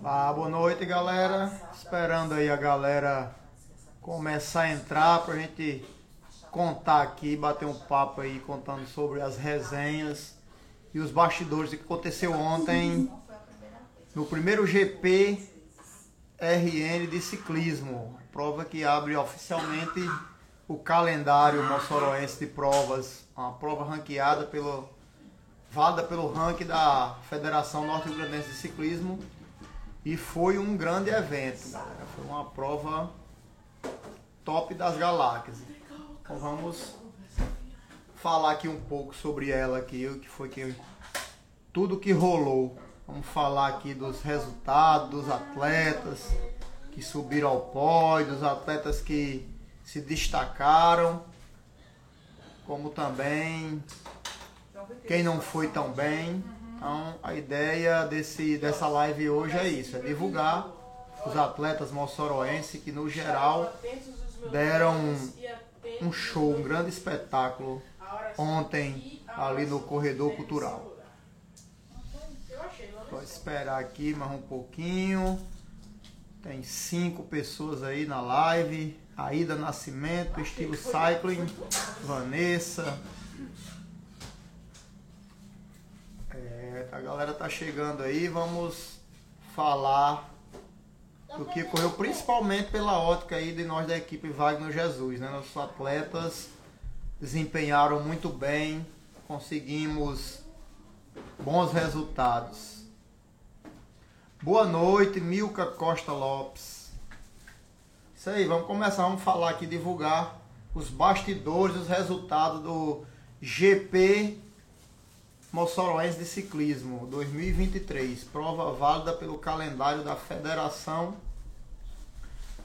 [0.00, 1.52] Ah, boa noite, galera.
[1.72, 3.32] Esperando aí a galera
[4.00, 5.84] começar a entrar pra gente
[6.50, 10.34] contar aqui, bater um papo aí contando sobre as resenhas
[10.92, 13.08] e os bastidores do que aconteceu ontem
[14.14, 15.38] no primeiro GP
[16.40, 18.18] RN de ciclismo.
[18.32, 20.00] Prova que abre oficialmente
[20.66, 23.24] o calendário moçoroense de provas.
[23.36, 24.88] Uma prova ranqueada pelo
[25.70, 29.18] válida pelo ranking da Federação Norte Grandense de Ciclismo
[30.04, 32.06] e foi um grande evento, galera.
[32.16, 33.10] Foi uma prova
[34.44, 35.58] top das galáxias.
[36.20, 36.94] Então vamos
[38.16, 40.74] falar aqui um pouco sobre ela aqui, o que foi que
[41.72, 42.78] tudo que rolou.
[43.06, 46.28] Vamos falar aqui dos resultados dos atletas
[46.92, 49.48] que subiram ao pódio, dos atletas que
[49.84, 51.24] se destacaram,
[52.66, 53.82] como também
[55.06, 56.42] quem não foi tão bem.
[56.82, 60.66] Então a ideia desse, dessa live hoje é isso, é divulgar
[61.24, 63.72] os atletas moçoroenses que no geral
[64.50, 64.96] deram
[66.00, 67.80] um show, um grande espetáculo
[68.36, 70.96] ontem ali no corredor cultural.
[73.08, 75.38] Vou esperar aqui mais um pouquinho.
[76.42, 79.00] Tem cinco pessoas aí na live.
[79.16, 81.46] Aida Nascimento, estilo cycling,
[82.02, 82.98] Vanessa,
[86.34, 88.98] É, a galera tá chegando aí, vamos
[89.54, 90.30] falar
[91.36, 95.28] do que ocorreu principalmente pela ótica aí de nós da equipe Wagner Jesus, né?
[95.28, 96.48] Nossos atletas
[97.20, 98.86] desempenharam muito bem,
[99.28, 100.38] conseguimos
[101.38, 102.86] bons resultados.
[104.40, 106.92] Boa noite, Milka Costa Lopes.
[108.16, 110.40] Isso aí, vamos começar, vamos falar aqui, divulgar
[110.74, 113.04] os bastidores, os resultados do
[113.42, 114.41] GP
[115.52, 121.14] Moçoroense de Ciclismo 2023, prova válida pelo calendário da Federação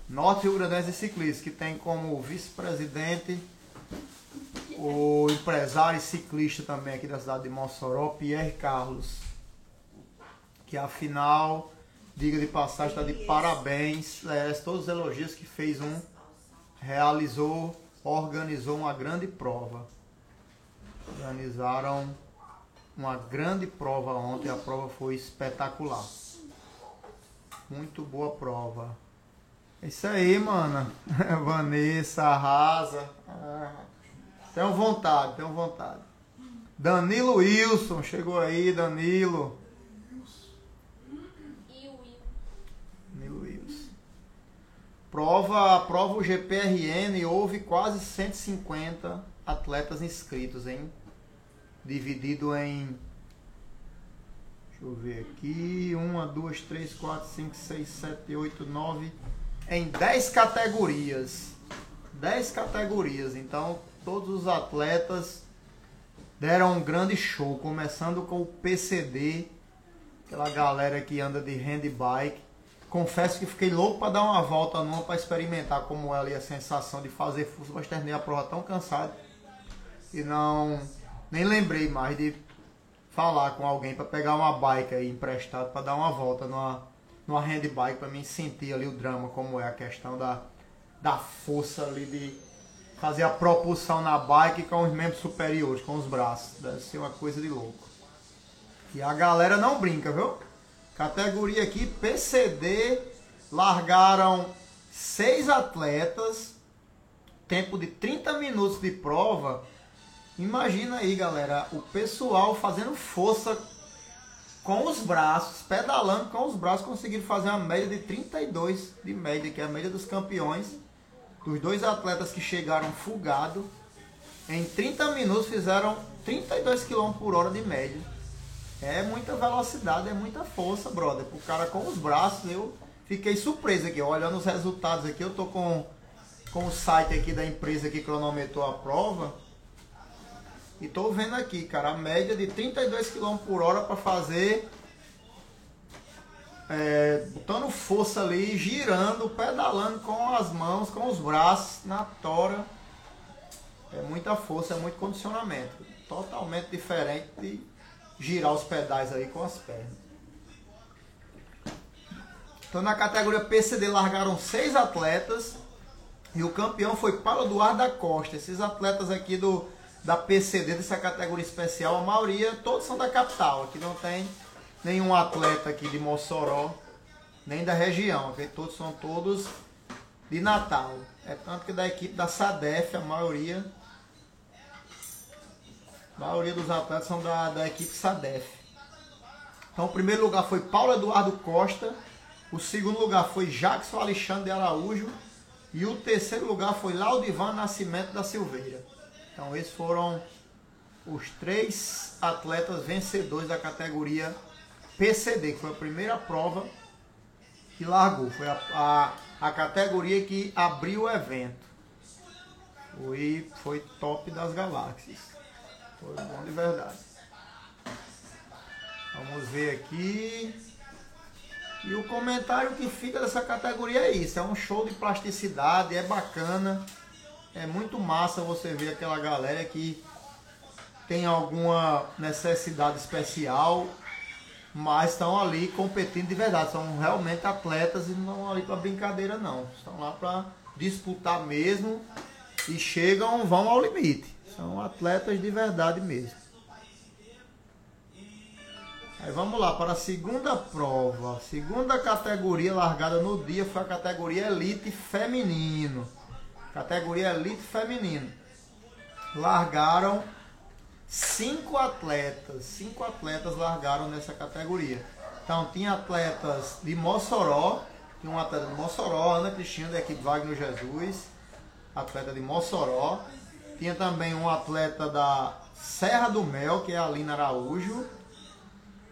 [0.07, 3.37] Norte Rio Grandense de Ciclismo, que tem como vice-presidente
[4.77, 9.17] o empresário e ciclista também aqui da cidade de Mossoró, Pierre Carlos,
[10.65, 11.73] que afinal,
[12.15, 16.01] diga de passagem, está de parabéns, merece todos os elogios que fez um,
[16.79, 19.85] realizou, organizou uma grande prova.
[21.05, 22.15] Organizaram
[22.97, 26.03] uma grande prova ontem, a prova foi espetacular.
[27.69, 28.97] Muito boa prova.
[29.81, 30.91] É isso aí, mano.
[31.45, 33.07] Vanessa, arrasa.
[34.53, 35.99] Tenho vontade, tenho vontade.
[36.77, 39.59] Danilo Wilson, chegou aí, Danilo.
[43.13, 43.89] Danilo Wilson.
[45.11, 50.91] Prova, prova o GPRN, houve quase 150 atletas inscritos, hein?
[51.87, 52.95] Dividido em.
[54.69, 55.93] Deixa eu ver aqui.
[55.95, 59.11] 1, 2, 3, 4, 5, 6, 7, 8, 9.
[59.69, 61.53] Em 10 categorias.
[62.13, 63.35] 10 categorias.
[63.35, 65.43] Então, todos os atletas
[66.39, 67.57] deram um grande show.
[67.57, 69.47] Começando com o PCD.
[70.27, 72.41] Aquela galera que anda de handbike.
[72.89, 76.39] Confesso que fiquei louco para dar uma volta numa para experimentar como é ali a
[76.39, 79.11] sensação de fazer força, mas terminei a prova tão cansado
[80.13, 80.79] e não
[81.31, 82.35] nem lembrei mais de
[83.11, 86.87] falar com alguém para pegar uma bike aí emprestado para dar uma volta numa,
[87.25, 90.41] numa handbike para mim sentir ali o drama, como é a questão da,
[91.01, 92.39] da força ali de
[92.99, 96.61] fazer a propulsão na bike com os membros superiores, com os braços.
[96.61, 97.87] Deve ser uma coisa de louco.
[98.93, 100.37] E a galera não brinca, viu?
[100.95, 102.99] Categoria aqui PCD
[103.51, 104.47] largaram
[104.91, 106.55] seis atletas,
[107.47, 109.63] tempo de 30 minutos de prova
[110.37, 113.57] Imagina aí, galera, o pessoal fazendo força
[114.63, 119.49] com os braços, pedalando com os braços, conseguiram fazer uma média de 32 de média,
[119.49, 120.75] que é a média dos campeões.
[121.43, 123.65] Dos dois atletas que chegaram fugado,
[124.47, 127.99] em 30 minutos fizeram 32 km por hora de média.
[128.79, 131.25] É muita velocidade, é muita força, brother.
[131.33, 135.47] O cara com os braços, eu fiquei surpreso aqui, olhando os resultados aqui, eu tô
[135.47, 135.83] com,
[136.51, 139.46] com o site aqui da empresa que cronometrou a prova.
[140.79, 144.69] E tô vendo aqui, cara, a média de 32 km por hora para fazer.
[146.69, 152.63] É, botando força ali, girando, pedalando com as mãos, com os braços na tora.
[153.91, 155.73] É muita força, é muito condicionamento.
[156.07, 157.59] Totalmente diferente de
[158.19, 160.07] girar os pedais aí com as pernas.
[162.69, 165.55] Então na categoria PCD largaram seis atletas
[166.35, 168.35] e o campeão foi Paulo Eduardo da Costa.
[168.35, 169.65] Esses atletas aqui do
[170.03, 173.63] da PCD, dessa categoria especial, a maioria, todos são da capital.
[173.63, 174.27] Aqui não tem
[174.83, 176.73] nenhum atleta aqui de Mossoró
[177.45, 179.47] nem da região, que todos são todos
[180.29, 180.93] de Natal.
[181.25, 183.65] É tanto que da equipe da SADEF, a maioria,
[186.17, 188.45] a maioria dos atletas são da, da equipe SADEF.
[189.71, 191.95] Então o primeiro lugar foi Paulo Eduardo Costa,
[192.51, 195.09] o segundo lugar foi Jackson Alexandre Araújo
[195.73, 198.83] e o terceiro lugar foi Laudivan Nascimento da Silveira.
[199.37, 200.19] Então esses foram
[201.05, 204.35] os três atletas vencedores da categoria
[204.97, 206.65] PCD, que foi a primeira prova
[207.77, 208.31] que largou.
[208.31, 211.67] Foi a, a, a categoria que abriu o evento.
[212.97, 215.19] Foi, foi top das galáxias.
[215.99, 216.97] Foi bom de verdade.
[219.13, 220.67] Vamos ver aqui.
[221.83, 224.39] E o comentário que fica dessa categoria é isso.
[224.39, 226.83] É um show de plasticidade, é bacana.
[227.55, 230.03] É muito massa você ver aquela galera que
[231.07, 233.87] tem alguma necessidade especial,
[234.73, 236.71] mas estão ali competindo de verdade.
[236.71, 239.65] São realmente atletas e não ali para brincadeira não.
[239.77, 240.45] Estão lá para
[240.75, 242.01] disputar mesmo
[242.67, 244.35] e chegam, vão ao limite.
[244.55, 246.47] São atletas de verdade mesmo.
[249.19, 251.41] Aí vamos lá para a segunda prova.
[251.41, 256.07] Segunda categoria largada no dia foi a categoria Elite Feminino.
[256.77, 258.31] Categoria Elite Feminino.
[259.35, 260.23] Largaram
[261.07, 262.63] cinco atletas.
[262.63, 265.03] Cinco atletas largaram nessa categoria.
[265.43, 267.83] Então tinha atletas de Mossoró.
[268.21, 271.23] Tinha um atleta de Mossoró, Ana Cristina da equipe Wagner Jesus.
[271.95, 273.21] Atleta de Mossoró.
[273.79, 278.05] Tinha também um atleta da Serra do Mel, que é a Lina Araújo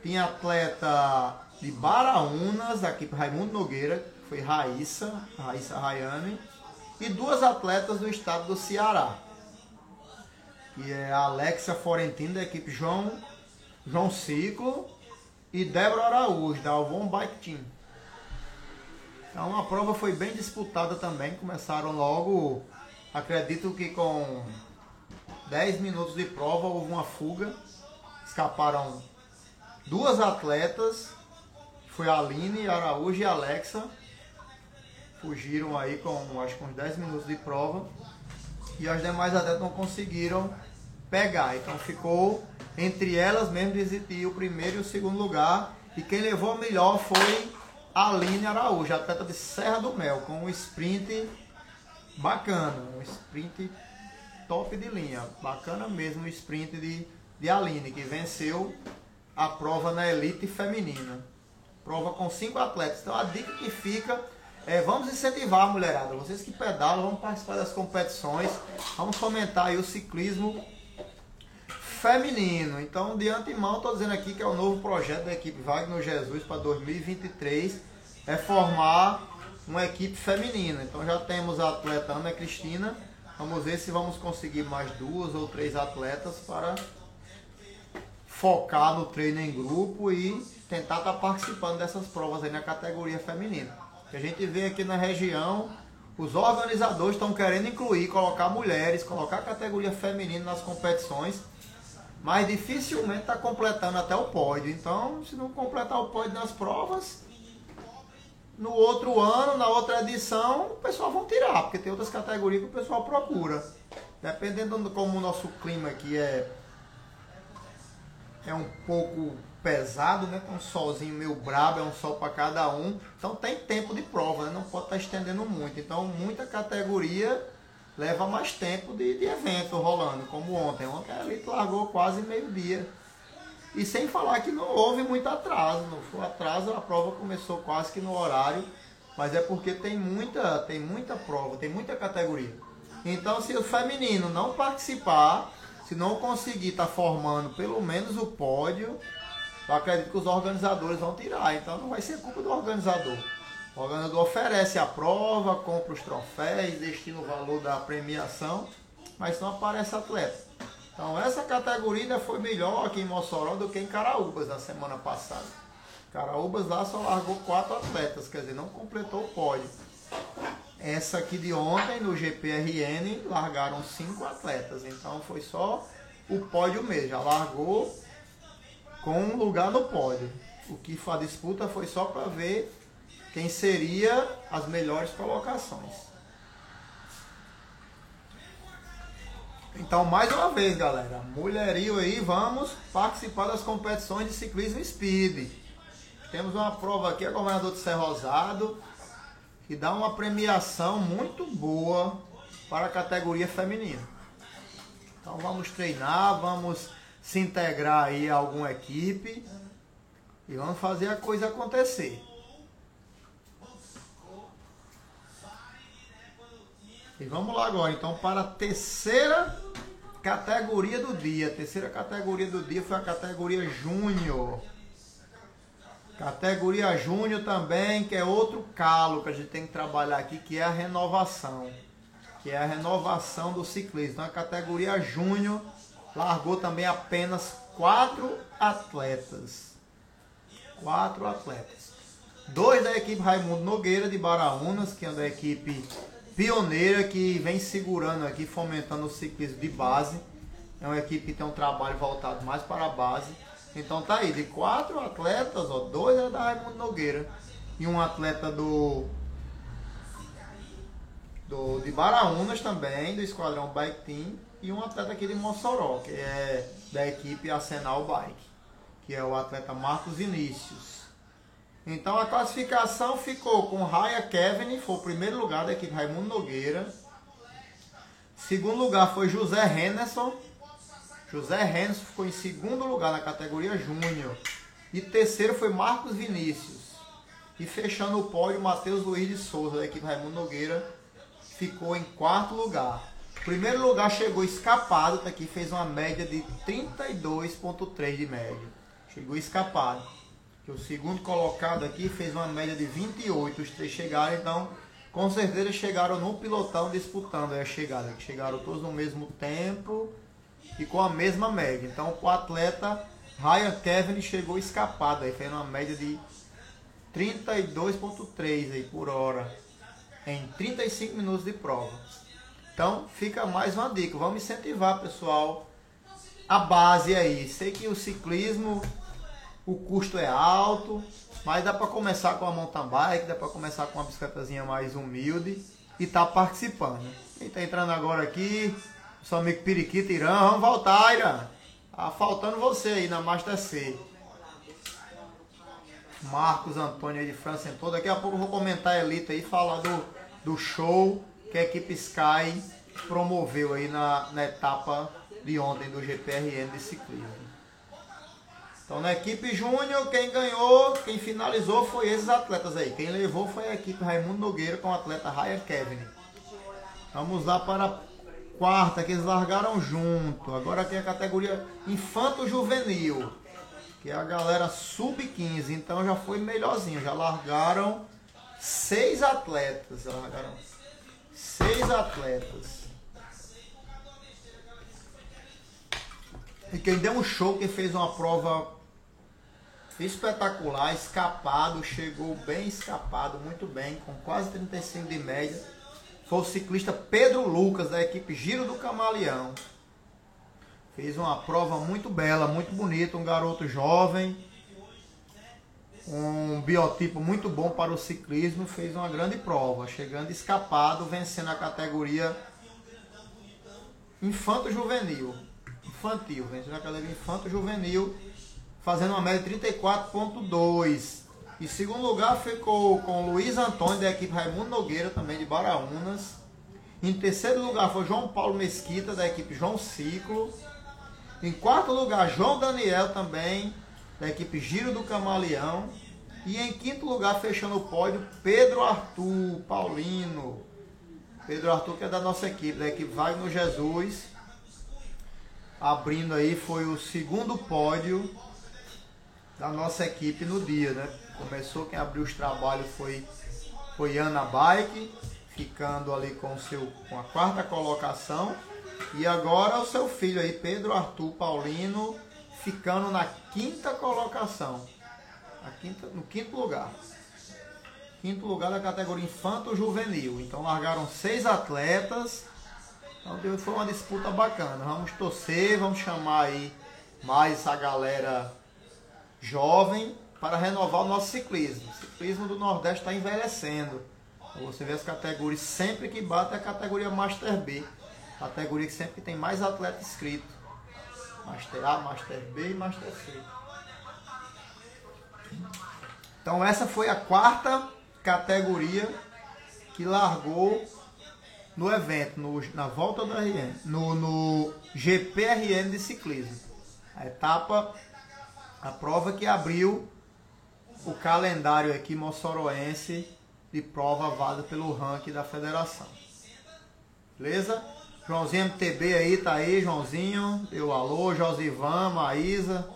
[0.05, 6.39] tinha atleta de Baraunas, da equipe Raimundo Nogueira, que foi Raíssa, Raíssa Rayane,
[6.99, 9.17] e duas atletas do estado do Ceará,
[10.73, 13.11] que é a Alexia Forentino, da equipe João,
[13.85, 14.87] João Ciclo,
[15.55, 17.59] e Débora Araújo, da Alvon Bike Team.
[19.31, 22.61] Então a prova foi bem disputada também, começaram logo,
[23.13, 24.45] acredito que com
[25.47, 27.53] 10 minutos de prova houve uma fuga,
[28.25, 29.01] escaparam
[29.85, 31.11] duas atletas,
[31.87, 33.85] foi a Aline Araújo e a Alexa,
[35.25, 37.87] fugiram aí com acho que uns 10 minutos de prova
[38.79, 40.53] e as demais atletas não conseguiram
[41.09, 41.55] pegar.
[41.55, 42.43] Então ficou
[42.77, 45.75] entre elas mesmo decidir o primeiro e o segundo lugar.
[45.97, 47.49] E quem levou a melhor foi
[47.93, 51.27] a Aline Araújo, atleta de Serra do Mel, com um sprint
[52.17, 53.71] bacana, um sprint
[54.47, 55.23] top de linha.
[55.41, 57.07] Bacana mesmo o sprint de,
[57.39, 58.75] de Aline, que venceu
[59.35, 61.25] a prova na elite feminina.
[61.83, 63.01] Prova com cinco atletas.
[63.01, 64.21] Então a dica que fica
[64.67, 66.15] é vamos incentivar a mulherada.
[66.15, 68.49] Vocês que pedalam, vamos participar das competições.
[68.97, 70.63] Vamos fomentar aí o ciclismo
[71.67, 72.79] feminino.
[72.79, 76.43] Então, de antemão, estou dizendo aqui que é o novo projeto da equipe Wagner Jesus
[76.43, 77.79] para 2023
[78.27, 79.35] é formar
[79.67, 80.83] uma equipe feminina.
[80.83, 82.95] Então já temos a atleta Ana Cristina.
[83.37, 86.75] Vamos ver se vamos conseguir mais duas ou três atletas para
[88.27, 93.19] focar no treino em grupo e tentar estar tá participando dessas provas aí na categoria
[93.19, 93.84] feminina.
[94.09, 95.69] Que a gente vê aqui na região,
[96.17, 101.41] os organizadores estão querendo incluir, colocar mulheres, colocar categoria feminina nas competições,
[102.23, 104.71] mas dificilmente está completando até o pódio.
[104.71, 107.23] Então, se não completar o pódio nas provas,
[108.57, 112.69] no outro ano, na outra edição, o pessoal vão tirar, porque tem outras categorias que
[112.69, 113.63] o pessoal procura.
[114.21, 116.49] Dependendo de como o nosso clima aqui é
[118.47, 119.35] é um pouco
[119.65, 120.39] pesado, né?
[120.45, 122.99] Com um solzinho meio brabo, é um sol para cada um.
[123.17, 124.51] Então tem tempo de prova, né?
[124.53, 125.79] não pode estar tá estendendo muito.
[125.79, 127.43] Então muita categoria
[127.97, 130.85] leva mais tempo de, de evento rolando, como ontem.
[130.85, 132.87] Ontem a Elite largou quase meio-dia.
[133.73, 135.83] E sem falar que não houve muito atraso.
[135.87, 138.63] Não foi atraso, a prova começou quase que no horário.
[139.17, 142.55] Mas é porque tem muita, tem muita prova, tem muita categoria.
[143.03, 145.51] Então se o feminino não participar,
[145.87, 148.99] se não conseguir estar tá formando pelo menos o pódio,
[149.67, 151.55] eu acredito que os organizadores vão tirar.
[151.55, 153.17] Então não vai ser culpa do organizador.
[153.75, 158.67] O organizador oferece a prova, compra os troféus, destina o valor da premiação,
[159.17, 160.45] mas não aparece atleta.
[160.93, 164.97] Então essa categoria ainda foi melhor aqui em Mossoró do que em Caraúbas na semana
[164.97, 165.43] passada.
[166.13, 169.69] Caraúbas lá só largou quatro atletas, quer dizer, não completou o pódio.
[170.79, 174.85] Essa aqui de ontem, no GPRN, largaram cinco atletas.
[174.85, 175.85] Então foi só
[176.29, 177.09] o pódio mesmo.
[177.09, 177.93] Já largou
[179.05, 180.29] com um lugar no pódio.
[180.67, 182.75] O que a disputa foi só para ver
[183.31, 185.93] quem seria as melhores colocações.
[189.75, 195.51] Então, mais uma vez, galera, mulherio aí, vamos participar das competições de ciclismo speed.
[196.31, 198.81] temos uma prova aqui, a governador de Serra Rosado,
[199.67, 202.17] que dá uma premiação muito boa
[202.69, 204.01] para a categoria feminina.
[205.21, 206.89] Então vamos treinar, vamos
[207.25, 209.43] se integrar aí a alguma equipe
[210.47, 212.21] e vamos fazer a coisa acontecer.
[217.19, 219.59] E vamos lá agora, então, para a terceira
[220.21, 221.47] categoria do dia.
[221.47, 224.61] A terceira categoria do dia foi a categoria Júnior.
[226.19, 230.59] Categoria Júnior também, que é outro calo que a gente tem que trabalhar aqui, que
[230.59, 231.71] é a renovação.
[232.43, 234.13] Que é a renovação do ciclismo.
[234.13, 235.59] Então, a categoria Júnior
[236.15, 239.73] largou também apenas quatro atletas.
[240.81, 241.93] Quatro atletas.
[242.47, 245.83] Dois da equipe Raimundo Nogueira de Baraunas, que é da equipe
[246.35, 250.19] pioneira que vem segurando aqui, fomentando o ciclismo de base.
[250.79, 253.33] É uma equipe que tem um trabalho voltado mais para a base.
[253.75, 257.27] Então tá aí, de quatro atletas, ó, dois é da Raimundo Nogueira
[257.79, 259.05] e um atleta do,
[261.47, 266.11] do de Baraunas também, do Esquadrão Bike Team, e um atleta aqui de Mossoró, que
[266.11, 268.49] é da equipe Arsenal Bike,
[269.05, 270.95] que é o atleta Marcos Vinícius.
[271.85, 276.91] Então a classificação ficou com Raya Kevin, foi o primeiro lugar da equipe Raimundo Nogueira.
[278.35, 280.33] Segundo lugar foi José Henderson.
[281.31, 284.35] José Henderson ficou em segundo lugar na categoria Júnior.
[284.91, 286.95] E terceiro foi Marcos Vinícius.
[287.59, 290.85] E fechando o pódio, Matheus Luiz de Souza, da equipe Raimundo Nogueira,
[291.57, 293.14] ficou em quarto lugar.
[293.45, 298.67] Primeiro lugar chegou escapado, tá aqui, fez uma média de 32,3 de média.
[299.13, 300.01] Chegou escapado
[300.65, 304.67] que o segundo colocado aqui fez uma média de 28, os três chegaram, então
[305.11, 310.11] com certeza chegaram no pilotão disputando a chegada, chegaram todos no mesmo tempo
[310.79, 311.87] e com a mesma média.
[311.87, 316.17] Então o atleta Ryan Kevin chegou escapado, aí fez uma média de
[317.15, 319.55] 32.3 aí por hora
[320.25, 322.04] em 35 minutos de prova.
[322.75, 325.65] Então fica mais uma dica, vamos incentivar pessoal
[326.47, 327.47] a base aí.
[327.47, 328.81] Sei que o ciclismo
[329.65, 331.01] o custo é alto,
[331.45, 334.93] mas dá para começar com a mountain bike, dá para começar com uma bicicletazinha mais
[334.93, 335.65] humilde
[335.97, 337.09] e tá participando.
[337.37, 338.75] Quem tá entrando agora aqui,
[339.23, 341.47] seu amigo Periquito Irã, vamos voltar, Irã.
[341.95, 343.97] Tá faltando você aí na Master C.
[346.23, 347.89] Marcos Antônio aí de França entrou.
[347.89, 350.05] Daqui a pouco eu vou comentar a Elite aí, falar do,
[350.43, 351.23] do show
[351.55, 352.61] que a equipe Sky
[353.07, 355.09] promoveu aí na, na etapa
[355.41, 357.29] de ontem do GPRN de ciclismo.
[358.83, 362.91] Então na equipe júnior, quem ganhou, quem finalizou foi esses atletas aí.
[362.91, 365.99] Quem levou foi a equipe Raimundo Nogueira com o atleta Ryan Kevin.
[367.13, 367.99] Vamos lá para a
[368.57, 370.53] quarta, que eles largaram junto.
[370.53, 373.31] Agora é a categoria Infanto Juvenil,
[374.01, 375.69] que é a galera sub-15.
[375.69, 376.99] Então já foi melhorzinho.
[376.99, 378.05] Já largaram
[378.59, 380.03] seis atletas.
[380.03, 380.74] Largaram
[381.35, 382.85] seis atletas.
[386.71, 388.73] E quem deu um show, quem fez uma prova
[389.99, 395.61] espetacular, escapado, chegou bem escapado, muito bem, com quase 35 de média.
[396.27, 399.53] Foi o ciclista Pedro Lucas, da equipe Giro do Camaleão.
[400.95, 404.35] Fez uma prova muito bela, muito bonita, um garoto jovem,
[406.07, 411.55] um biotipo muito bom para o ciclismo, fez uma grande prova, chegando escapado, vencendo a
[411.55, 412.35] categoria
[414.21, 415.35] infanto juvenil.
[415.83, 418.15] Infantil, vencendo a categoria infanto juvenil
[418.85, 421.21] fazendo uma média de 34,2.
[421.59, 426.35] Em segundo lugar ficou com Luiz Antônio, da equipe Raimundo Nogueira, também de Baraunas.
[427.01, 430.53] Em terceiro lugar foi João Paulo Mesquita, da equipe João Ciclo.
[431.41, 433.73] Em quarto lugar, João Daniel, também,
[434.19, 435.89] da equipe Giro do Camaleão.
[436.45, 440.61] E em quinto lugar, fechando o pódio, Pedro Arthur Paulino.
[441.47, 444.25] Pedro Arthur, que é da nossa equipe, da equipe Wagner Jesus.
[445.79, 448.29] Abrindo aí, foi o segundo pódio
[449.59, 451.07] da nossa equipe no dia, né?
[451.37, 453.25] Começou, quem abriu os trabalhos foi,
[453.97, 455.13] foi Ana Bike,
[455.49, 458.55] ficando ali com, seu, com a quarta colocação.
[459.15, 462.15] E agora o seu filho aí, Pedro Arthur Paulino,
[462.65, 464.83] ficando na quinta colocação.
[465.63, 466.89] A quinta, no quinto lugar.
[468.23, 470.41] Quinto lugar da categoria Infanto Juvenil.
[470.41, 472.45] Então largaram seis atletas.
[473.21, 474.83] Então foi uma disputa bacana.
[474.83, 476.73] Vamos torcer, vamos chamar aí
[477.23, 478.51] mais essa galera
[479.39, 481.87] jovem para renovar o nosso ciclismo.
[481.87, 484.01] O ciclismo do Nordeste está envelhecendo.
[484.61, 487.83] Você vê as categorias, sempre que bate é a categoria Master B.
[488.39, 490.54] Categoria que sempre tem mais atleta inscrito.
[491.45, 493.41] Master A, Master B e Master C.
[496.41, 497.87] Então essa foi a quarta
[498.23, 499.07] categoria
[499.95, 500.83] que largou
[501.75, 506.59] no evento, no, na volta do RN, no, no GPRN de ciclismo.
[507.15, 507.93] A etapa,
[508.81, 510.07] a prova que abriu
[511.05, 513.27] o calendário aqui moçoroense
[513.71, 516.07] de prova válida pelo ranking da federação.
[517.37, 517.83] Beleza?
[518.27, 520.67] Joãozinho MTB aí, tá aí, Joãozinho.
[520.71, 522.89] Deu alô, Josivan, Maísa.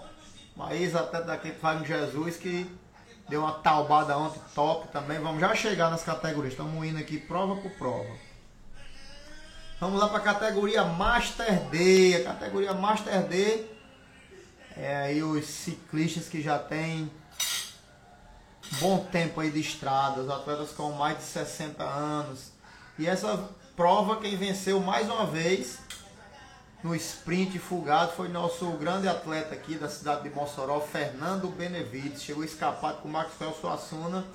[0.55, 2.67] Maísa até daqui Fagner Jesus que
[3.29, 5.19] deu uma taubada ontem top também.
[5.19, 6.53] Vamos já chegar nas categorias.
[6.53, 8.09] Estamos indo aqui prova por prova.
[9.79, 12.15] Vamos lá para a categoria Master D.
[12.15, 13.65] A categoria Master D
[14.75, 17.09] é aí os ciclistas que já têm
[18.79, 22.51] bom tempo aí de estrada, os atletas com mais de 60 anos.
[22.97, 23.47] E essa
[23.79, 25.79] prova, quem venceu mais uma vez
[26.83, 32.21] no sprint fugado foi nosso grande atleta aqui da cidade de Mossoró, Fernando Benevides.
[32.21, 34.25] Chegou escapado com o Maxwell Suassuna,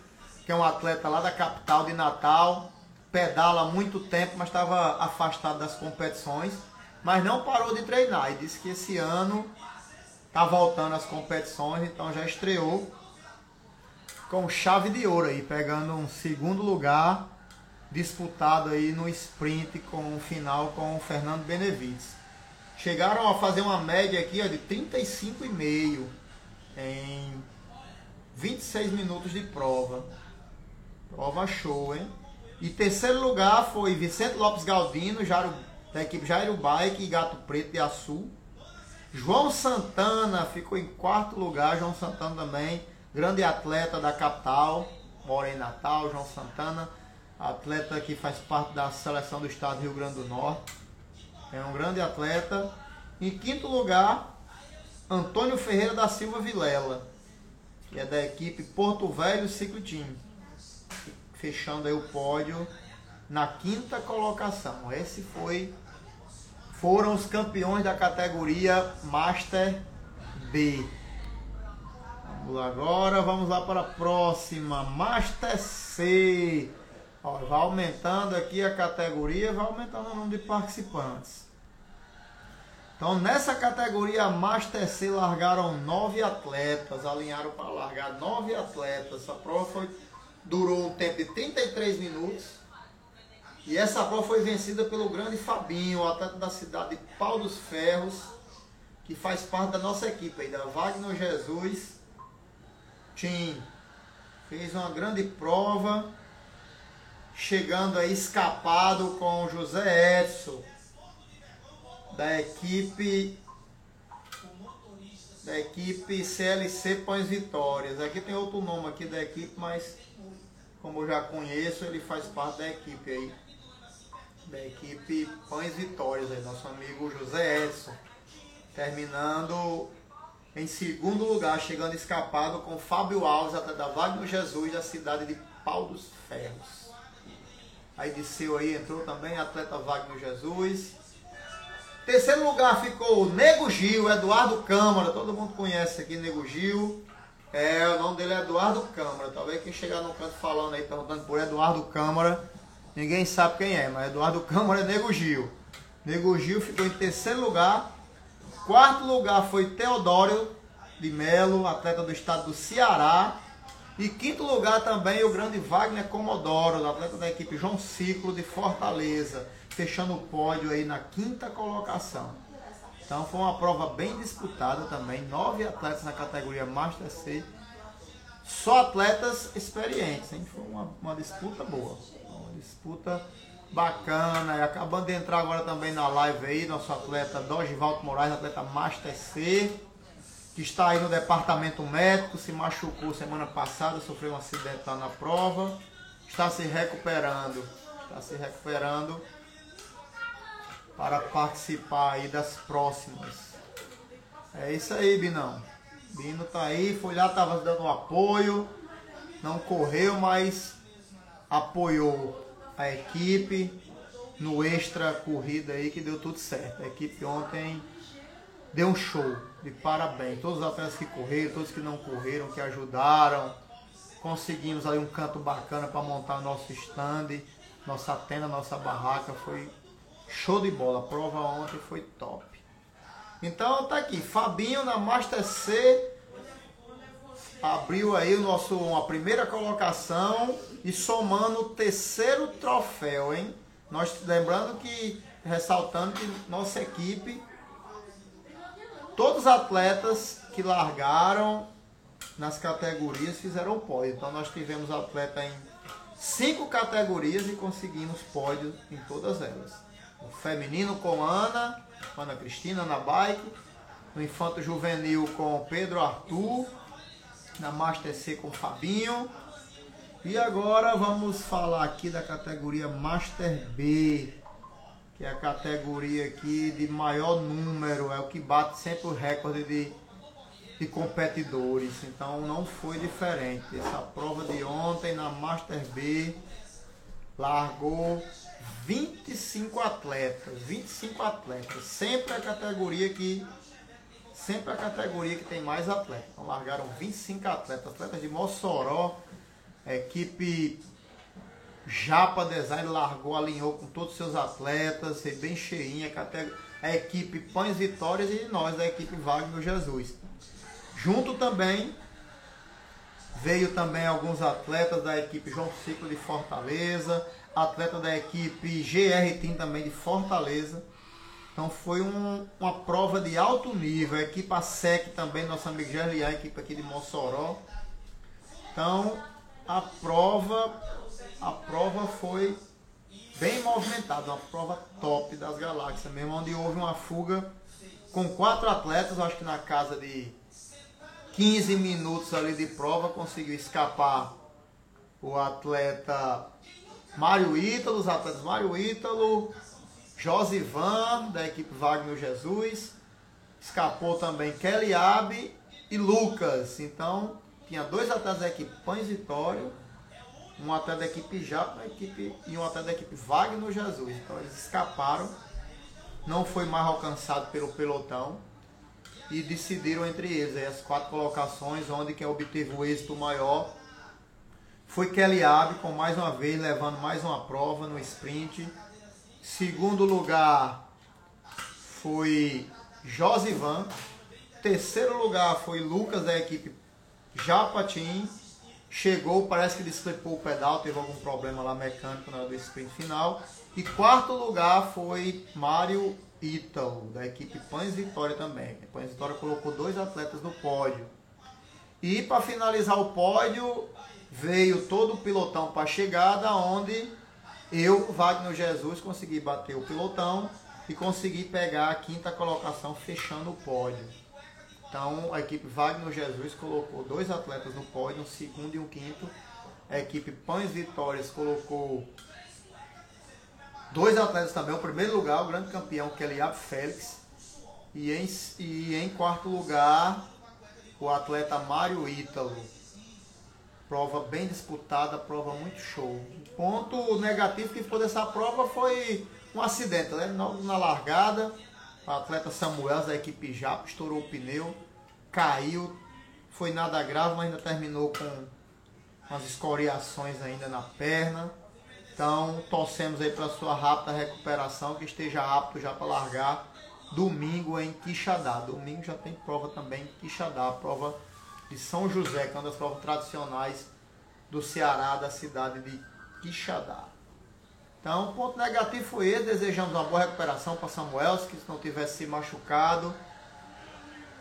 [0.47, 2.73] que é um atleta lá da capital de Natal.
[3.13, 6.55] Pedala há muito tempo, mas estava afastado das competições.
[7.03, 9.45] Mas não parou de treinar e disse que esse ano
[10.27, 12.91] está voltando às competições, então já estreou
[14.31, 17.34] com chave de ouro aí, pegando um segundo lugar
[17.95, 22.09] disputado aí no sprint com o final com o Fernando Benevides.
[22.77, 26.05] Chegaram a fazer uma média aqui ó, de 35,5
[26.77, 27.33] em
[28.37, 30.05] 26 minutos de prova.
[31.09, 32.07] Prova show, hein?
[32.61, 35.55] E terceiro lugar foi Vicente Lopes Galdino, Jairo,
[35.93, 38.29] da equipe Jairo Bike e Gato Preto de Açu.
[39.13, 42.83] João Santana ficou em quarto lugar, João Santana também
[43.15, 44.89] grande atleta da capital,
[45.25, 46.89] mora em Natal, João Santana,
[47.39, 50.73] atleta que faz parte da seleção do estado do Rio Grande do Norte.
[51.53, 52.73] É um grande atleta.
[53.21, 54.39] Em quinto lugar,
[55.09, 57.07] Antônio Ferreira da Silva Vilela,
[57.89, 60.07] que é da equipe Porto Velho Ciclo Team.
[61.35, 62.67] Fechando aí o pódio
[63.29, 64.93] na quinta colocação.
[64.93, 65.73] Esse foi
[66.73, 69.81] foram os campeões da categoria Master
[70.51, 70.85] B.
[72.41, 74.83] Vamos lá agora, vamos lá para a próxima.
[74.83, 76.71] Master C.
[77.25, 81.47] Ó, vai aumentando aqui a categoria, vai aumentando o número de participantes.
[82.97, 89.29] Então nessa categoria Master C largaram nove atletas, alinharam para largar nove atletas.
[89.29, 89.91] A prova foi,
[90.45, 92.45] durou um tempo de 33 minutos.
[93.67, 98.23] E essa prova foi vencida pelo grande Fabinho, atleta da cidade de Pau dos Ferros,
[99.07, 101.95] que faz parte da nossa equipe aí, da Wagner Jesus
[103.17, 103.63] Tim
[104.49, 106.13] fez uma grande prova,
[107.35, 110.63] chegando aí escapado com José Edson,
[112.17, 113.39] da equipe
[115.45, 118.01] da equipe CLC Pães Vitórias.
[118.01, 119.97] Aqui tem outro nome aqui da equipe, mas
[120.81, 123.35] como eu já conheço, ele faz parte da equipe aí.
[124.47, 127.95] Da equipe Pães Vitórias, aí, nosso amigo José Edson.
[128.75, 129.91] Terminando
[130.57, 135.35] em segundo lugar, chegando escapado com Fábio Alves, até da Wagner Jesus, da cidade de
[135.65, 136.84] Pau dos Ferros.
[137.97, 140.93] Aí desceu aí, entrou também atleta Wagner Jesus.
[142.05, 145.13] Terceiro lugar ficou o Nego Gil, Eduardo Câmara.
[145.13, 147.05] Todo mundo conhece aqui Nego Gil.
[147.53, 149.31] É, o nome dele é Eduardo Câmara.
[149.31, 152.51] Talvez quem chegar no canto falando aí, perguntando por Eduardo Câmara,
[152.97, 155.51] ninguém sabe quem é, mas Eduardo Câmara é Nego Gil.
[156.05, 157.95] Nego Gil ficou em terceiro lugar
[158.67, 160.51] Quarto lugar foi Teodório
[160.99, 163.37] de Melo, atleta do estado do Ceará.
[163.97, 169.49] E quinto lugar também o grande Wagner Comodoro, atleta da equipe João Ciclo de Fortaleza,
[169.69, 172.35] fechando o pódio aí na quinta colocação.
[173.05, 177.45] Então foi uma prova bem disputada também, nove atletas na categoria Master C,
[178.43, 180.45] só atletas experientes, hein?
[180.53, 181.97] Foi uma, uma disputa boa,
[182.29, 183.25] uma disputa
[183.71, 184.57] bacana.
[184.57, 189.15] E acabando de entrar agora também na live aí, nosso atleta Dogivaldo Moraes, atleta Master
[189.15, 189.71] C,
[190.55, 195.09] que está aí no departamento médico, se machucou semana passada, sofreu um acidente lá na
[195.09, 195.79] prova,
[196.29, 197.63] está se recuperando,
[198.05, 199.21] está se recuperando
[200.97, 203.55] para participar aí das próximas.
[204.55, 205.61] É isso aí, Binão.
[206.11, 208.69] Bino tá aí, foi lá, tava dando apoio,
[209.43, 210.75] não correu, mas
[211.51, 212.47] apoiou
[212.79, 213.73] a equipe
[214.39, 216.85] no extra corrida aí que deu tudo certo.
[216.85, 217.83] A equipe ontem
[218.75, 220.41] deu um show de parabéns.
[220.41, 223.55] Todos os atletas que correram, todos que não correram, que ajudaram.
[224.21, 227.41] Conseguimos aí um canto bacana para montar nosso stand,
[227.87, 229.33] nossa tenda, nossa barraca.
[229.33, 229.71] Foi
[230.29, 231.01] show de bola.
[231.01, 232.45] A prova ontem foi top.
[233.43, 236.13] Então tá aqui, Fabinho na Master C
[237.65, 243.55] abriu aí o nosso, uma primeira colocação e somando o terceiro troféu, hein?
[243.91, 247.43] Nós lembrando que, ressaltando que nossa equipe,
[249.17, 251.67] todos os atletas que largaram
[252.39, 254.15] nas categorias fizeram pódio.
[254.15, 255.53] Então nós tivemos atleta em
[256.17, 259.73] cinco categorias e conseguimos pódio em todas elas.
[260.21, 261.85] O feminino com Ana,
[262.17, 263.53] Ana Cristina na bike,
[264.15, 266.67] no infanto juvenil com Pedro Arthur,
[267.61, 269.29] na Master C com Fabinho.
[270.25, 274.33] E agora vamos falar aqui da categoria Master B,
[275.17, 279.63] que é a categoria aqui de maior número, é o que bate sempre o recorde
[279.65, 279.93] de,
[280.79, 282.03] de competidores.
[282.05, 283.65] Então não foi diferente.
[283.79, 286.35] Essa prova de ontem na Master B
[287.39, 288.23] largou
[288.87, 293.47] 25 atletas, 25 atletas, sempre a categoria que
[294.33, 296.27] sempre a categoria que tem mais atletas.
[296.33, 299.17] Então largaram 25 atletas, atletas de Mossoró,
[299.87, 300.83] equipe
[301.87, 306.11] Japa Design largou, alinhou com todos os seus atletas, bem cheinha,
[306.83, 310.15] a equipe Pães Vitórias e nós, da equipe Wagner Jesus.
[310.97, 311.95] Junto também
[313.43, 319.55] veio também alguns atletas da equipe João Ciclo de Fortaleza, atleta da equipe GR Team
[319.55, 320.83] também de Fortaleza.
[321.53, 324.19] Então foi um, uma prova de alto nível.
[324.19, 327.59] A equipe ASEC também, nosso amigo Gerlian, equipe aqui de Mossoró.
[328.73, 329.23] Então
[329.67, 330.73] a prova,
[331.45, 332.57] a prova foi
[333.39, 337.53] bem movimentada, uma prova top das galáxias mesmo, onde houve uma fuga
[338.13, 340.33] com quatro atletas, acho que na casa de
[341.35, 344.33] 15 minutos ali de prova, conseguiu escapar
[345.21, 346.47] o atleta
[347.19, 349.53] Mário Ítalo, os atletas Mário Ítalo,
[350.17, 352.93] Josivan, da equipe Wagner Jesus,
[353.61, 355.55] escapou também Kelly Abe
[355.91, 356.81] e Lucas.
[356.81, 357.37] Então,
[357.69, 359.84] tinha dois atletas da equipe Pães Vitória,
[360.65, 364.17] um atleta da equipe Japa equipe, e um atleta da equipe Wagner Jesus.
[364.17, 365.29] Então, eles escaparam,
[366.27, 368.39] não foi mais alcançado pelo pelotão
[369.31, 373.75] e decidiram entre eles aí, as quatro colocações, onde quem obteve o êxito maior
[374.95, 378.69] foi Kelly Abe, com mais uma vez levando mais uma prova no sprint.
[379.43, 380.89] Segundo lugar
[382.03, 382.71] foi
[383.05, 383.89] Josivan.
[384.63, 386.73] Terceiro lugar foi Lucas da equipe
[387.35, 388.29] Japatim.
[388.97, 392.55] Chegou, parece que ele slipou o pedal, teve algum problema lá mecânico na hora do
[392.55, 393.43] sprint final.
[393.77, 398.79] E quarto lugar foi Mário Ítalo, da equipe Pães Vitória também.
[398.93, 401.05] Pães Vitória colocou dois atletas no pódio.
[402.01, 403.89] E para finalizar o pódio,
[404.31, 407.13] veio todo o pilotão para a chegada, onde
[407.73, 410.49] eu, Wagner Jesus, consegui bater o pilotão
[410.89, 414.24] e consegui pegar a quinta colocação fechando o pódio.
[414.95, 419.29] Então a equipe Wagner Jesus colocou dois atletas no pódio, um segundo e um quinto.
[419.91, 422.09] A equipe Pães Vitórias colocou
[423.91, 424.73] dois atletas também.
[424.73, 427.23] O primeiro lugar, o grande campeão, Keliab Félix.
[427.93, 428.29] E em,
[428.61, 430.29] e em quarto lugar,
[431.01, 432.57] o atleta Mário Ítalo.
[433.89, 436.15] Prova bem disputada, prova muito show.
[436.15, 440.29] O ponto negativo que ficou dessa prova foi um acidente, né?
[440.29, 441.53] Na largada,
[442.07, 444.73] o atleta Samuel da equipe Japa estourou o pneu,
[445.35, 445.95] caiu,
[446.51, 448.47] foi nada grave, mas ainda terminou com
[449.29, 451.51] umas escoriações ainda na perna.
[452.13, 456.67] Então, torcemos aí para sua rápida recuperação, que esteja apto já para largar
[457.11, 458.61] domingo em Quixadá.
[458.61, 461.19] Domingo já tem prova também em Quixadá, prova
[461.69, 463.89] de São José, que é uma das provas tradicionais
[464.49, 466.01] do Ceará, da cidade de
[466.41, 467.05] Quixadá.
[468.01, 469.45] Então, ponto negativo foi esse.
[469.45, 473.13] Desejamos uma boa recuperação para Samuel, se não tivesse se machucado,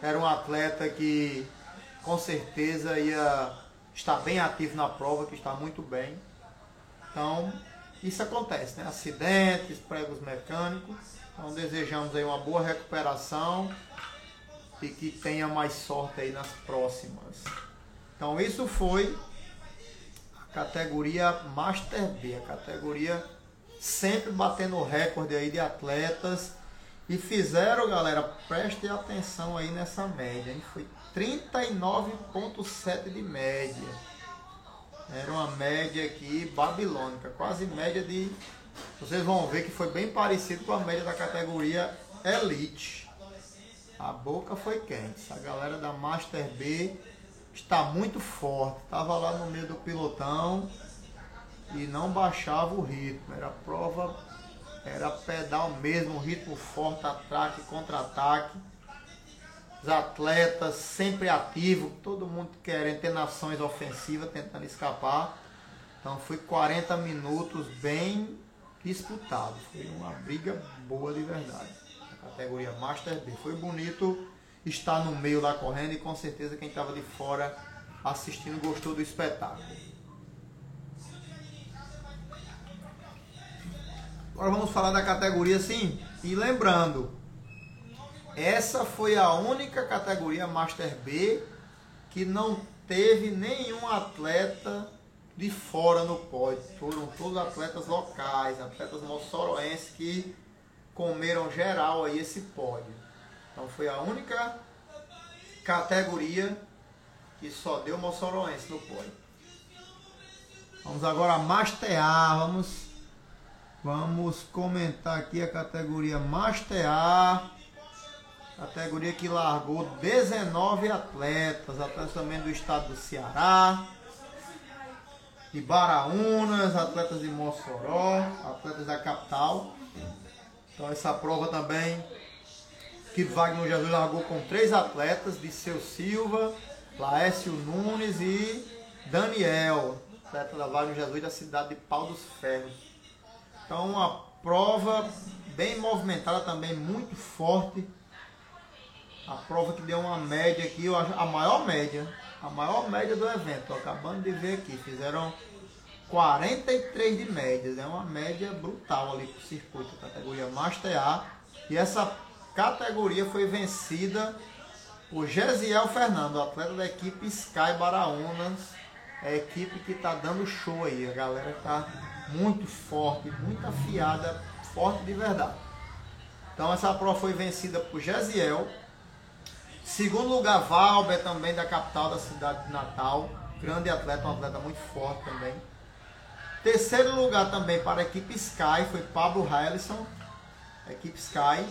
[0.03, 1.47] era um atleta que
[2.03, 3.53] com certeza ia
[3.95, 6.19] estar bem ativo na prova, que está muito bem.
[7.09, 7.53] Então,
[8.03, 8.85] isso acontece, né?
[8.85, 10.97] Acidentes, pregos mecânicos.
[11.33, 13.73] Então, desejamos aí uma boa recuperação
[14.81, 17.45] e que tenha mais sorte aí nas próximas.
[18.17, 19.17] Então, isso foi
[20.37, 23.23] a categoria Master B, a categoria
[23.79, 26.51] sempre batendo recorde aí de atletas.
[27.13, 30.63] E fizeram, galera, preste atenção aí nessa média, hein?
[30.73, 30.83] Foi
[31.15, 33.87] 39,7 de média.
[35.13, 38.31] Era uma média aqui babilônica, quase média de.
[38.99, 41.95] Vocês vão ver que foi bem parecido com a média da categoria
[42.25, 43.07] Elite.
[43.99, 45.31] A boca foi quente.
[45.31, 46.95] A galera da Master B
[47.53, 48.79] está muito forte.
[48.89, 50.67] Tava lá no meio do pilotão
[51.75, 53.35] e não baixava o ritmo.
[53.35, 54.15] Era prova,
[54.85, 58.57] era pedal mesmo, ritmo forte, ataque, contra-ataque.
[59.81, 65.37] os atletas sempre ativos, todo mundo querendo ter nações ofensivas, tentando escapar.
[65.99, 68.37] Então foi 40 minutos bem
[68.83, 69.61] disputados.
[69.71, 71.69] Foi uma briga boa de verdade.
[72.11, 73.31] A categoria Master B.
[73.41, 74.27] Foi bonito
[74.65, 77.55] estar no meio lá correndo e com certeza quem estava de fora
[78.03, 79.63] assistindo gostou do espetáculo.
[84.33, 85.99] Agora vamos falar da categoria sim.
[86.23, 87.11] E lembrando,
[88.35, 91.43] essa foi a única categoria Master B
[92.09, 94.89] que não teve nenhum atleta
[95.37, 96.63] de fora no pódio.
[96.79, 100.35] Foram todos atletas locais, atletas moçoroenses que
[100.95, 102.93] comeram geral aí esse pódio.
[103.51, 104.57] Então foi a única
[105.63, 106.57] categoria
[107.39, 109.13] que só deu moçoroense no pódio.
[110.83, 112.82] Vamos agora mastear, vamos
[113.83, 117.51] vamos comentar aqui a categoria mastear.
[118.55, 123.85] Categoria que largou 19 atletas, atletas também do estado do Ceará,
[125.51, 129.75] de Baraunas, atletas de Mossoró, atletas da capital.
[130.73, 132.01] Então essa prova também
[133.13, 136.53] que Wagner Jesus largou com três atletas, de Seu Silva,
[136.97, 138.65] Laércio Nunes e
[139.07, 142.92] Daniel, atleta da Wagner Jesus da cidade de Pau dos Ferros.
[143.65, 145.09] Então uma prova
[145.55, 147.87] bem movimentada também, muito forte.
[149.27, 152.05] A prova que deu uma média aqui, eu acho, a maior média,
[152.41, 155.33] a maior média do evento, tô acabando de ver aqui, fizeram
[156.09, 161.25] 43 de média, é uma média brutal ali pro circuito, categoria Master A,
[161.69, 162.15] e essa
[162.53, 164.35] categoria foi vencida
[165.09, 168.73] por Gesiel Fernando, atleta da equipe Sky Baraunas,
[169.21, 171.87] é a equipe que está dando show aí, a galera está
[172.29, 174.41] muito forte, muito afiada,
[174.73, 175.53] forte de verdade.
[176.53, 178.67] Então essa prova foi vencida por Gesiel,
[179.83, 183.29] Segundo lugar, Valber, também da capital da cidade de Natal.
[183.61, 185.53] Grande atleta, um atleta muito forte também.
[186.63, 190.05] Terceiro lugar também para a equipe Sky foi Pablo Harrison,
[190.89, 191.65] equipe Sky.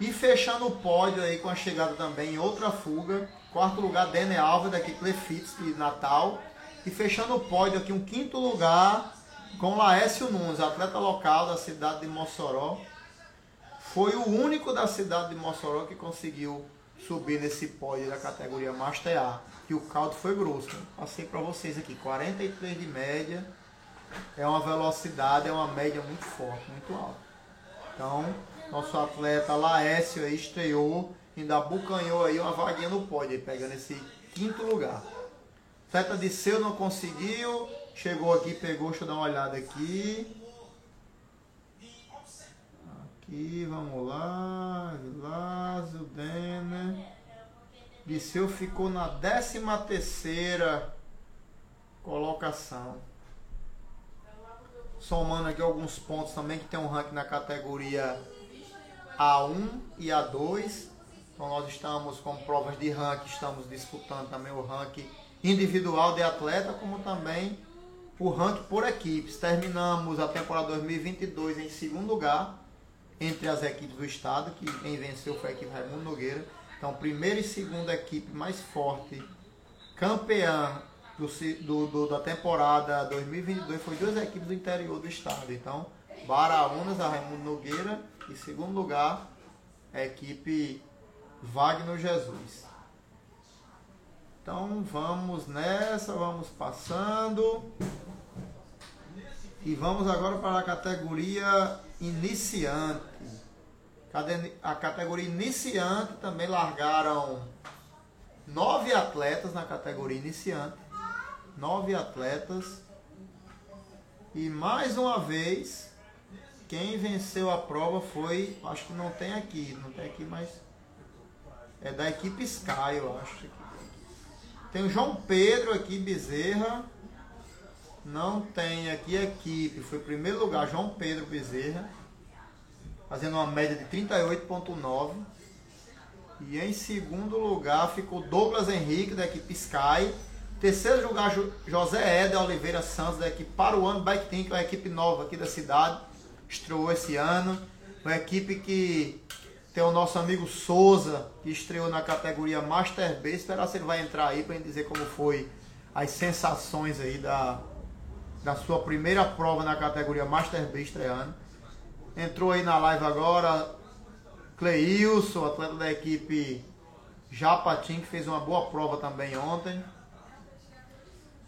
[0.00, 3.28] E fechando o pódio aí com a chegada também em outra fuga.
[3.52, 6.42] Quarto lugar, Dene Alves, da equipe Lefits de Natal.
[6.86, 9.14] E fechando o pódio aqui, um quinto lugar
[9.58, 12.78] com Laércio Nunes, atleta local da cidade de Mossoró.
[13.92, 16.64] Foi o único da cidade de Mossoró que conseguiu
[17.06, 19.40] subir nesse pódio da categoria Master A.
[19.68, 20.76] E o caldo foi grosso.
[20.96, 23.44] Passei para vocês aqui, 43 de média.
[24.36, 27.18] É uma velocidade, é uma média muito forte, muito alta.
[27.94, 28.34] Então,
[28.70, 33.94] nosso atleta Laércio aí estreou, ainda bucanhou aí uma vaguinha no pódio, pegando esse
[34.34, 35.02] quinto lugar.
[35.88, 37.68] Atleta de seu não conseguiu,
[38.00, 40.34] chegou aqui, pegou, deixa eu dar uma olhada aqui.
[43.20, 44.94] Aqui, vamos lá.
[45.02, 46.96] Vilásio, Denner.
[48.06, 50.96] Liceu ficou na 13 terceira
[52.02, 52.96] colocação.
[54.98, 58.18] Somando aqui alguns pontos também, que tem um ranking na categoria
[59.18, 60.88] A1 e A2.
[61.34, 65.06] Então nós estamos com provas de ranking, estamos disputando também o ranking
[65.44, 67.58] individual de atleta, como também
[68.20, 69.38] o ranking por equipes.
[69.38, 72.62] Terminamos a temporada 2022 em segundo lugar
[73.18, 76.46] entre as equipes do estado, que quem venceu foi a equipe Raimundo Nogueira.
[76.76, 79.22] Então, primeira e segunda equipe mais forte,
[79.96, 80.82] campeã
[81.18, 81.26] do,
[81.62, 85.52] do, do, da temporada 2022 foi duas equipes do interior do estado.
[85.52, 85.86] Então,
[86.26, 89.30] Baraunas, a Raimundo Nogueira e segundo lugar,
[89.92, 90.82] a equipe
[91.42, 92.64] Wagner Jesus.
[94.42, 97.62] Então vamos nessa, vamos passando.
[99.62, 103.04] E vamos agora para a categoria iniciante.
[104.62, 107.46] A categoria iniciante também largaram
[108.46, 110.78] nove atletas na categoria iniciante.
[111.58, 112.80] Nove atletas.
[114.34, 115.90] E mais uma vez,
[116.66, 120.48] quem venceu a prova foi, acho que não tem aqui, não tem aqui, mas
[121.82, 123.44] é da equipe Sky, eu acho.
[124.72, 126.82] Tem o João Pedro aqui, Bezerra.
[128.04, 129.80] Não tem aqui equipe.
[129.80, 131.88] Foi primeiro lugar João Pedro Bezerra,
[133.08, 135.12] fazendo uma média de 38,9.
[136.48, 140.10] E em segundo lugar ficou Douglas Henrique, da equipe Sky.
[140.58, 141.34] Terceiro lugar,
[141.66, 145.36] José Éder Oliveira Santos, da equipe Paruano Bike Team, que é uma equipe nova aqui
[145.36, 146.00] da cidade.
[146.48, 147.60] Estreou esse ano.
[148.02, 149.22] Uma equipe que
[149.74, 153.32] tem o nosso amigo Souza, que estreou na categoria Master B.
[153.32, 155.46] Esperar se ele vai entrar aí para dizer como foi
[155.94, 157.60] as sensações aí da,
[158.42, 161.34] da sua primeira prova na categoria Master B estreando.
[162.16, 163.74] Entrou aí na live agora
[164.56, 166.64] Cleilson, atleta da equipe
[167.30, 169.82] Japatim, que fez uma boa prova também ontem.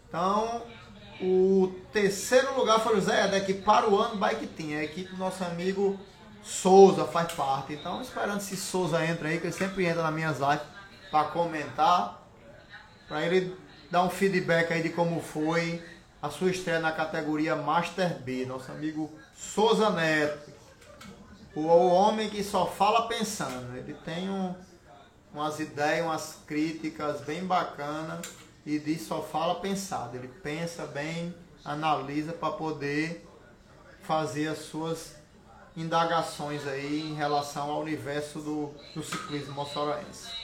[0.07, 0.63] Então,
[1.21, 4.79] o terceiro lugar foi o Zé Edek para o ano Bike Team.
[4.79, 5.99] A equipe do nosso amigo
[6.43, 7.73] Souza faz parte.
[7.73, 10.65] Então, esperando se Souza entra aí, que ele sempre entra nas minhas lives
[11.09, 12.21] para comentar.
[13.07, 13.57] Para ele
[13.91, 15.83] dar um feedback aí de como foi
[16.23, 18.45] a sua estreia na categoria Master B.
[18.45, 20.53] Nosso amigo Souza Neto.
[21.53, 23.75] O, homem que só fala pensando.
[23.75, 24.55] Ele tem um,
[25.33, 28.25] umas ideias, umas críticas bem bacanas
[28.65, 30.15] e diz só fala pensado.
[30.15, 33.27] Ele pensa bem, analisa para poder
[34.03, 35.17] fazer as suas
[35.75, 40.42] indagações aí em relação ao universo do, do ciclismo moçoroense.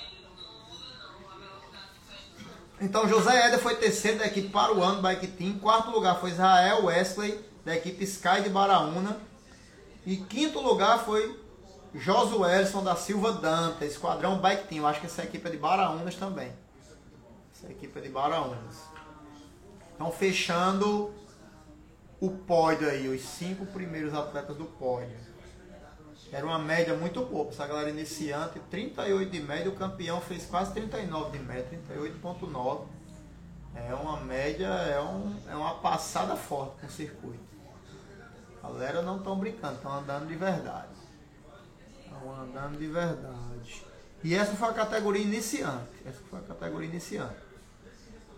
[2.82, 5.50] Então José Éder foi terceiro da equipe para o ano Bike Team.
[5.50, 9.18] Em quarto lugar foi Israel Wesley da equipe Sky de Baraúna.
[10.06, 11.38] E quinto lugar foi
[11.94, 14.80] Josuelson da Silva Danta, Esquadrão Bike Team.
[14.80, 16.54] Eu acho que essa equipe é de Baraunas também.
[17.54, 18.78] Essa equipe é de Baraunas.
[19.94, 21.14] Então fechando
[22.22, 25.29] o pódio aí, os cinco primeiros atletas do pódio.
[26.32, 30.74] Era uma média muito boa, essa galera iniciante, 38 de média, o campeão fez quase
[30.74, 32.86] 39 de média, 38.9.
[33.76, 37.40] É uma média, é, um, é uma passada forte com o circuito.
[38.62, 40.90] A galera não estão brincando, estão andando de verdade.
[42.04, 43.86] Estão andando de verdade.
[44.24, 45.90] E essa foi a categoria iniciante.
[46.06, 47.49] Essa foi a categoria iniciante.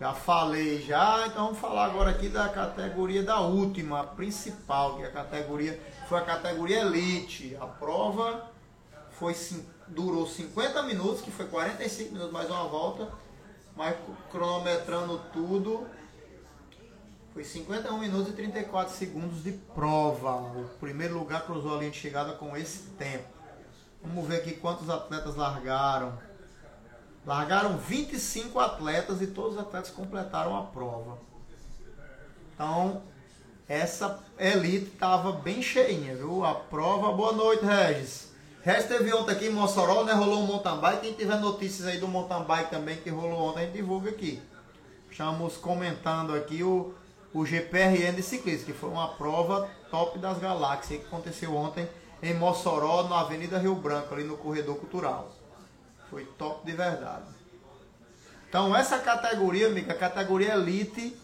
[0.02, 5.04] Já falei já, então vamos falar agora aqui da categoria da última, a principal, que
[5.04, 7.56] é a categoria, foi a categoria Elite.
[7.60, 8.50] A prova
[9.12, 9.32] foi,
[9.86, 13.12] durou 50 minutos, que foi 45 minutos mais uma volta,
[13.76, 13.94] mas
[14.32, 15.86] cronometrando tudo,
[17.32, 20.32] foi 51 minutos e 34 segundos de prova.
[20.32, 23.28] O primeiro lugar cruzou a linha de chegada com esse tempo.
[24.02, 26.18] Vamos ver aqui quantos atletas largaram.
[27.24, 31.18] Largaram 25 atletas e todos os atletas completaram a prova.
[32.52, 33.02] Então,
[33.68, 36.44] essa elite estava bem cheinha, viu?
[36.44, 37.12] A prova.
[37.12, 38.32] Boa noite, Regis.
[38.62, 40.12] Regis teve ontem aqui em Mossoró, né?
[40.12, 41.00] Rolou um mountain bike.
[41.02, 44.42] Quem tiver notícias aí do mountain bike também que rolou ontem, a gente divulga aqui.
[45.08, 46.92] Estamos comentando aqui o,
[47.32, 51.88] o GPRN de ciclismo, que foi uma prova top das galáxias que aconteceu ontem
[52.20, 55.41] em Mossoró, na Avenida Rio Branco, ali no Corredor Cultural.
[56.12, 57.24] Foi top de verdade.
[58.46, 61.16] Então essa categoria, amiga, a categoria elite,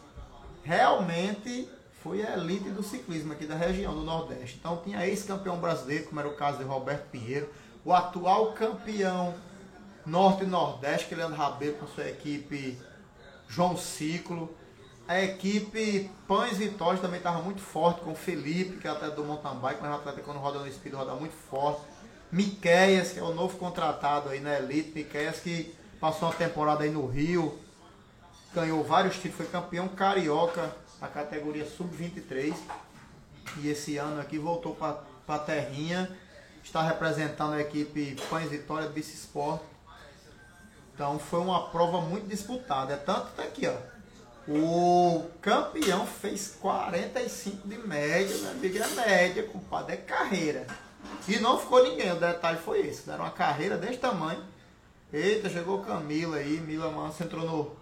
[0.65, 1.69] realmente
[2.03, 4.57] foi a elite do ciclismo aqui da região do Nordeste.
[4.59, 7.53] Então tinha ex-campeão brasileiro, como era o caso de Roberto Pinheiro,
[7.85, 9.35] o atual campeão
[10.07, 12.81] Norte e Nordeste, que Leandro Rabelo com sua equipe
[13.47, 14.57] João Ciclo.
[15.07, 19.23] A equipe Pães Vitória também estava muito forte com o Felipe, que é atleta do
[19.23, 21.83] mountain bike, mas é um atleta quando roda no speed roda muito forte.
[22.31, 26.91] Miqueias, que é o novo contratado aí na Elite, Miqueias que passou uma temporada aí
[26.91, 27.59] no Rio,
[28.55, 32.55] ganhou vários títulos, foi campeão carioca na categoria sub-23
[33.59, 36.11] e esse ano aqui voltou para a terrinha,
[36.63, 39.63] está representando a equipe Pães Vitória Bici Sport.
[40.95, 43.99] Então foi uma prova muito disputada, é tanto que aqui, ó.
[44.51, 50.67] O campeão fez 45 de média, meu amigo, é média, compadre, é carreira.
[51.29, 53.07] E não ficou ninguém, o detalhe foi esse.
[53.07, 54.43] Deram uma carreira desse tamanho.
[55.13, 57.77] Eita, chegou Camila aí, Mila Manso entrou no.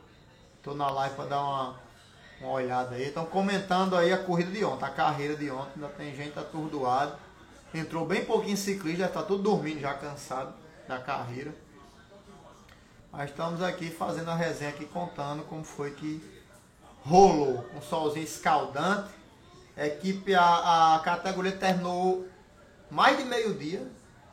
[0.62, 1.80] Tô na live para dar uma,
[2.40, 3.08] uma olhada aí.
[3.08, 5.72] Estão comentando aí a corrida de ontem, a carreira de ontem.
[5.76, 7.18] Ainda tem gente atordoada.
[7.74, 10.54] Entrou bem pouquinho ciclista, já está tudo dormindo, já cansado
[10.88, 11.54] da carreira.
[13.12, 16.22] Mas estamos aqui fazendo a resenha aqui, contando como foi que
[17.04, 17.64] rolou.
[17.76, 19.10] Um solzinho escaldante.
[19.76, 22.26] A equipe, a, a categoria terminou
[22.90, 23.86] mais de meio-dia,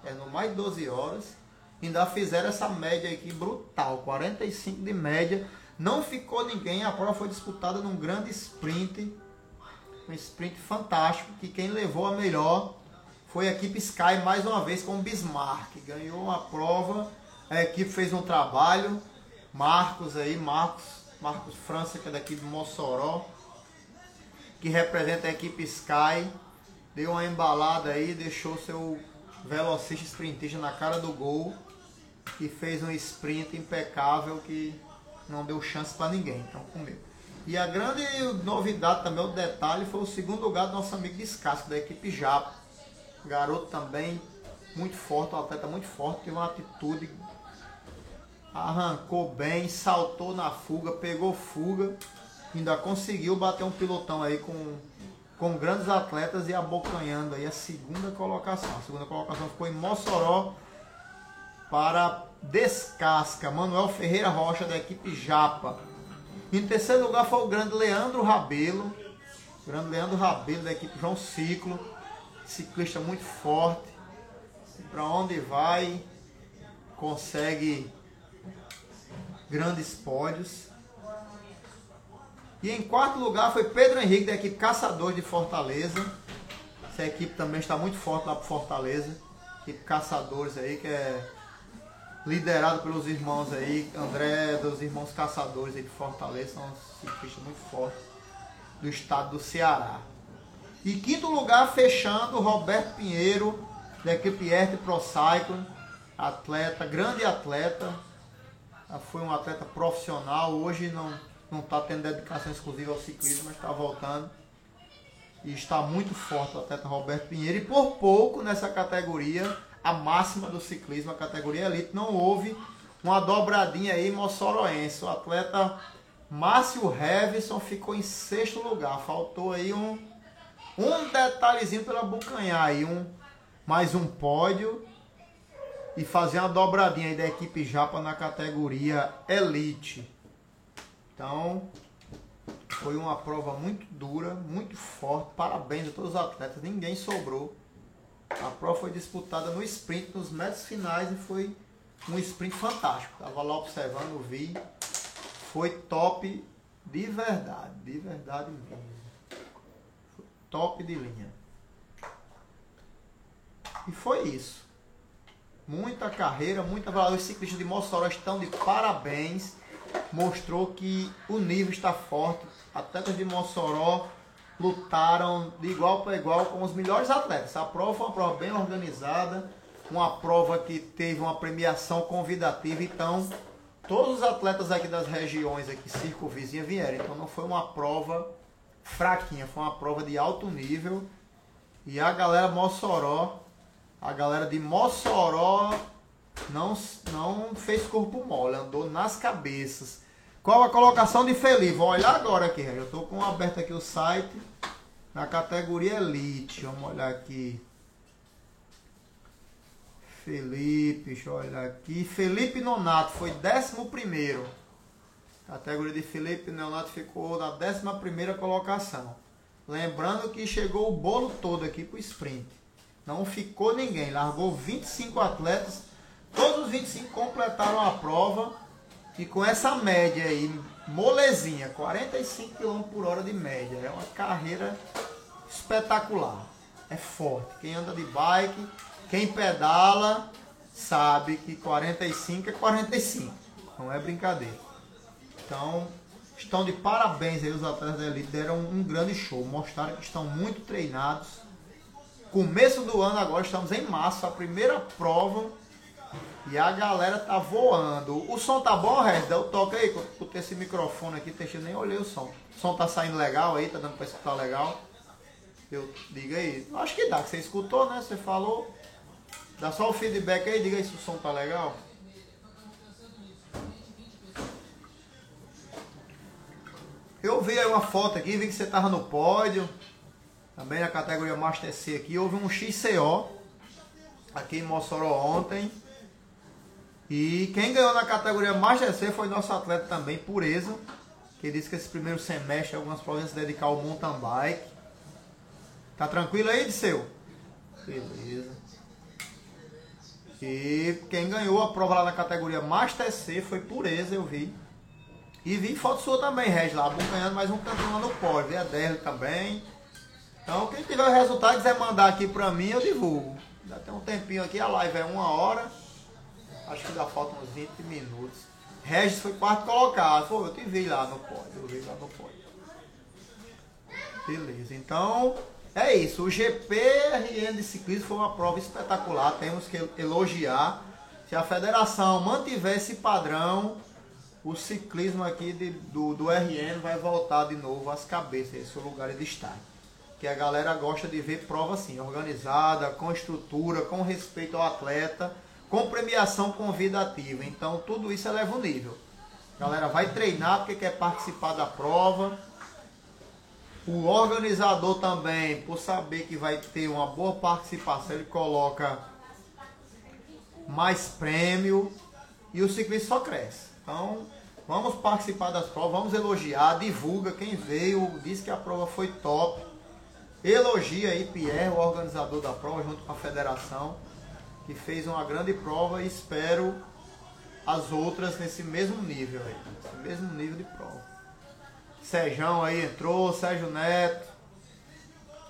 [0.04, 1.36] é no mais de 12 horas,
[1.82, 5.48] ainda fizeram essa média aqui brutal, 45 de média.
[5.78, 9.14] Não ficou ninguém, a prova foi disputada num grande sprint,
[10.08, 12.76] um sprint fantástico, que quem levou a melhor
[13.28, 15.76] foi a equipe Sky mais uma vez com o Bismarck.
[15.88, 17.12] Ganhou a prova,
[17.50, 19.02] a equipe fez um trabalho,
[19.52, 20.84] Marcos aí, Marcos,
[21.20, 23.26] Marcos França, que é daqui de Mossoró,
[24.62, 26.30] que representa a equipe Sky
[26.96, 29.00] deu uma embalada aí, deixou seu
[29.46, 31.54] velocista sprintista na cara do gol
[32.40, 34.74] e fez um sprint impecável que
[35.28, 36.98] não deu chance para ninguém, então comeu.
[37.46, 38.04] E a grande
[38.44, 42.54] novidade também, o detalhe, foi o segundo lugar do nosso amigo Descasco, da equipe Japa.
[43.26, 44.22] Garoto também
[44.76, 47.10] muito forte, um atleta muito forte, teve uma atitude,
[48.54, 51.98] arrancou bem, saltou na fuga, pegou fuga,
[52.56, 54.78] ainda conseguiu bater um pilotão aí com
[55.38, 58.70] com grandes atletas e abocanhando aí a segunda colocação.
[58.78, 60.54] A segunda colocação ficou em Mossoró
[61.70, 65.80] para Descasca, Manuel Ferreira Rocha, da equipe Japa.
[66.52, 68.96] Em terceiro lugar foi o grande Leandro Rabelo,
[69.66, 71.80] grande Leandro Rabelo, da equipe João Ciclo,
[72.46, 73.90] ciclista muito forte,
[74.92, 76.04] para onde vai,
[76.96, 77.92] consegue
[79.50, 80.73] grandes pódios.
[82.64, 86.00] E em quarto lugar foi Pedro Henrique, da equipe Caçadores de Fortaleza.
[86.90, 89.18] Essa equipe também está muito forte lá para Fortaleza.
[89.64, 91.30] Equipe Caçadores aí, que é
[92.26, 98.00] liderado pelos irmãos aí, André, dos irmãos Caçadores aí de Fortaleza, são ciclistas muito fortes
[98.82, 100.00] do estado do Ceará.
[100.86, 103.68] E quinto lugar, fechando, Roberto Pinheiro,
[104.06, 105.68] da equipe Erte Pro Cycling,
[106.18, 107.94] atleta, grande atleta,
[109.12, 111.14] foi um atleta profissional, hoje não
[111.54, 114.30] não está tendo dedicação exclusiva ao ciclismo, mas está voltando.
[115.44, 117.58] E está muito forte o atleta Roberto Pinheiro.
[117.58, 122.58] E por pouco nessa categoria, a máxima do ciclismo, a categoria elite, não houve
[123.04, 125.04] uma dobradinha aí moçoroense.
[125.04, 125.80] O atleta
[126.30, 129.02] Márcio Revison ficou em sexto lugar.
[129.02, 130.00] Faltou aí um,
[130.78, 133.06] um detalhezinho pela bucanhar aí, um,
[133.66, 134.86] mais um pódio
[135.96, 140.13] e fazer uma dobradinha aí da equipe Japa na categoria Elite.
[141.14, 141.70] Então,
[142.70, 145.32] foi uma prova muito dura, muito forte.
[145.36, 147.56] Parabéns a todos os atletas, ninguém sobrou.
[148.30, 151.56] A prova foi disputada no sprint, nos metros finais e foi
[152.10, 153.14] um sprint fantástico.
[153.20, 154.54] Tava lá observando, vi.
[155.52, 156.44] Foi top
[156.86, 158.84] de verdade, de verdade mesmo.
[160.16, 161.32] Foi top de linha.
[163.88, 164.64] E foi isso.
[165.68, 167.18] Muita carreira, muita valor.
[167.18, 169.56] Os ciclistas de Mossoró estão de parabéns
[170.12, 172.46] mostrou que o nível está forte.
[172.74, 174.08] Atletas de Mossoró
[174.60, 177.56] lutaram de igual para igual com os melhores atletas.
[177.58, 179.50] A prova foi uma prova bem organizada,
[179.90, 182.84] uma prova que teve uma premiação convidativa.
[182.84, 183.28] Então,
[183.88, 186.96] todos os atletas aqui das regiões aqui circunvizinhas vieram.
[186.96, 188.32] Então, não foi uma prova
[188.84, 191.04] fraquinha, foi uma prova de alto nível.
[191.86, 193.40] E a galera Mossoró,
[194.02, 195.74] a galera de Mossoró
[196.50, 196.78] não,
[197.12, 200.02] não fez corpo mole, andou nas cabeças.
[200.42, 201.78] Qual a colocação de Felipe?
[201.78, 204.36] Vou olhar agora aqui, eu estou com aberto aqui o site
[205.14, 206.66] na categoria Elite.
[206.66, 207.62] Vamos olhar aqui.
[210.26, 212.04] Felipe, deixa eu olhar aqui.
[212.04, 214.40] Felipe Nonato foi 11.
[215.46, 219.16] Categoria de Felipe Nonato ficou na 11 colocação.
[219.68, 222.46] Lembrando que chegou o bolo todo aqui para o sprint.
[223.06, 224.12] Não ficou ninguém.
[224.12, 225.84] Largou 25 atletas
[226.36, 228.54] Todos os 25 completaram a prova
[229.18, 230.52] e com essa média aí,
[230.88, 233.78] molezinha, 45 km por hora de média.
[233.78, 234.78] É uma carreira
[235.50, 236.48] espetacular.
[236.90, 237.60] É forte.
[237.62, 238.68] Quem anda de bike,
[239.10, 240.32] quem pedala,
[240.74, 243.34] sabe que 45 é 45.
[243.78, 244.58] Não é brincadeira.
[245.46, 245.88] Então,
[246.38, 249.46] estão de parabéns aí os atletas da Elite, deram um grande show.
[249.46, 251.28] Mostraram que estão muito treinados.
[252.32, 255.52] Começo do ano agora, estamos em março, a primeira prova
[256.52, 258.32] e a galera tá voando.
[258.32, 259.30] O som tá bom, Regis?
[259.30, 262.32] Eu toque aí, com esse microfone aqui, deixa eu nem olhei o som.
[262.56, 264.82] O som tá saindo legal aí, tá dando pra escutar legal?
[265.72, 266.68] Eu diga aí.
[266.76, 268.02] Acho que dá, que você escutou, né?
[268.02, 268.72] Você falou.
[269.60, 271.76] Dá só o feedback aí, diga aí se o som tá legal.
[277.24, 279.68] Eu vi aí uma foto aqui, vi que você tava no pódio.
[280.56, 282.18] Também na categoria Master C aqui.
[282.20, 283.30] Houve um XCO
[284.36, 285.72] aqui em Mossoró ontem.
[287.16, 290.76] E quem ganhou na categoria Master C foi nosso atleta também, Pureza,
[291.40, 294.64] que disse que esse primeiro semestre algumas provas se dedicar ao mountain bike.
[295.96, 297.06] Tá tranquilo aí, Disseu?
[297.86, 298.50] Beleza.
[300.42, 304.52] E quem ganhou a prova lá na categoria Master C foi Pureza, eu vi.
[305.46, 308.50] E vi foto sua também, Reg, lá, acompanhando mais um campeão lá no pódio.
[308.50, 309.62] Vi a Derli também.
[310.42, 313.38] Então, quem tiver o resultado quiser mandar aqui pra mim, eu divulgo.
[313.70, 315.83] Já tem um tempinho aqui, a live é uma hora.
[316.74, 318.40] Acho que ainda faltam uns 20 minutos.
[318.84, 320.28] Regis foi quarto colocado.
[320.28, 321.52] Pô, eu te vi lá no pódio.
[321.56, 322.44] Eu vi lá no pódio.
[324.28, 325.36] Beleza, então
[325.76, 326.24] é isso.
[326.24, 329.34] O GPRN de ciclismo foi uma prova espetacular.
[329.34, 330.84] Temos que elogiar.
[331.30, 333.78] Se a federação mantiver esse padrão,
[334.44, 338.82] o ciclismo aqui de, do, do RN vai voltar de novo às cabeças, esse é
[338.82, 339.54] o lugar de destaque.
[340.20, 345.34] Que a galera gosta de ver prova assim, organizada, com estrutura, com respeito ao atleta
[345.74, 347.44] com premiação convidativa.
[347.44, 348.96] Então tudo isso eleva o nível.
[349.60, 352.38] A galera vai treinar porque quer participar da prova.
[353.88, 359.00] O organizador também, por saber que vai ter uma boa participação, ele coloca
[360.68, 361.92] mais prêmio
[362.54, 363.70] e o ciclismo só cresce.
[363.82, 364.28] Então,
[364.68, 369.60] vamos participar das provas, vamos elogiar, divulga quem veio, diz que a prova foi top.
[370.44, 373.96] Elogia aí Pierre, o organizador da prova, junto com a federação,
[374.66, 376.76] que fez uma grande prova e espero
[377.66, 381.02] as outras nesse mesmo nível aí, nesse mesmo nível de prova.
[382.02, 384.28] Sérgio aí entrou, Sérgio Neto.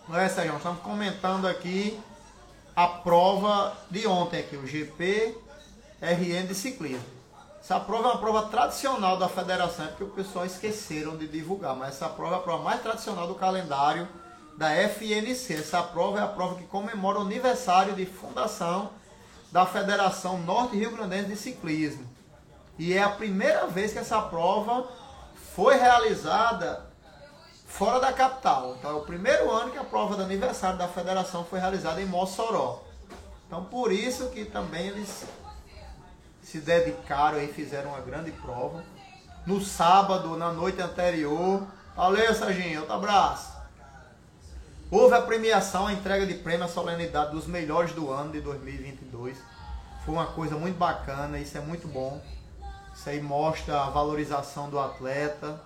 [0.08, 0.56] Não é, Sérgio?
[0.56, 2.00] Estamos comentando aqui
[2.76, 5.36] a prova de ontem aqui, o GP
[6.02, 7.04] RN de ciclismo.
[7.60, 11.76] Essa prova é uma prova tradicional da federação, é porque o pessoal esqueceram de divulgar,
[11.76, 14.08] mas essa prova é a prova mais tradicional do calendário
[14.58, 15.54] da FNC.
[15.54, 18.92] Essa prova é a prova que comemora o aniversário de fundação
[19.54, 22.10] da Federação Norte Rio Grandense de Ciclismo.
[22.80, 24.90] E é a primeira vez que essa prova
[25.54, 26.84] foi realizada
[27.68, 28.76] fora da capital.
[28.80, 32.06] Então é o primeiro ano que a prova do aniversário da federação foi realizada em
[32.08, 32.82] Mossoró.
[33.46, 35.24] Então por isso que também eles
[36.42, 38.84] se dedicaram e fizeram uma grande prova.
[39.46, 41.62] No sábado, na noite anterior.
[41.96, 43.53] Valeu, Serginho, outro abraço.
[44.92, 49.38] Houve a premiação, a entrega de prêmio, a solenidade dos melhores do ano de 2022.
[50.06, 52.22] Foi uma coisa muito bacana, isso é muito bom.
[52.94, 55.60] Isso aí mostra a valorização do atleta.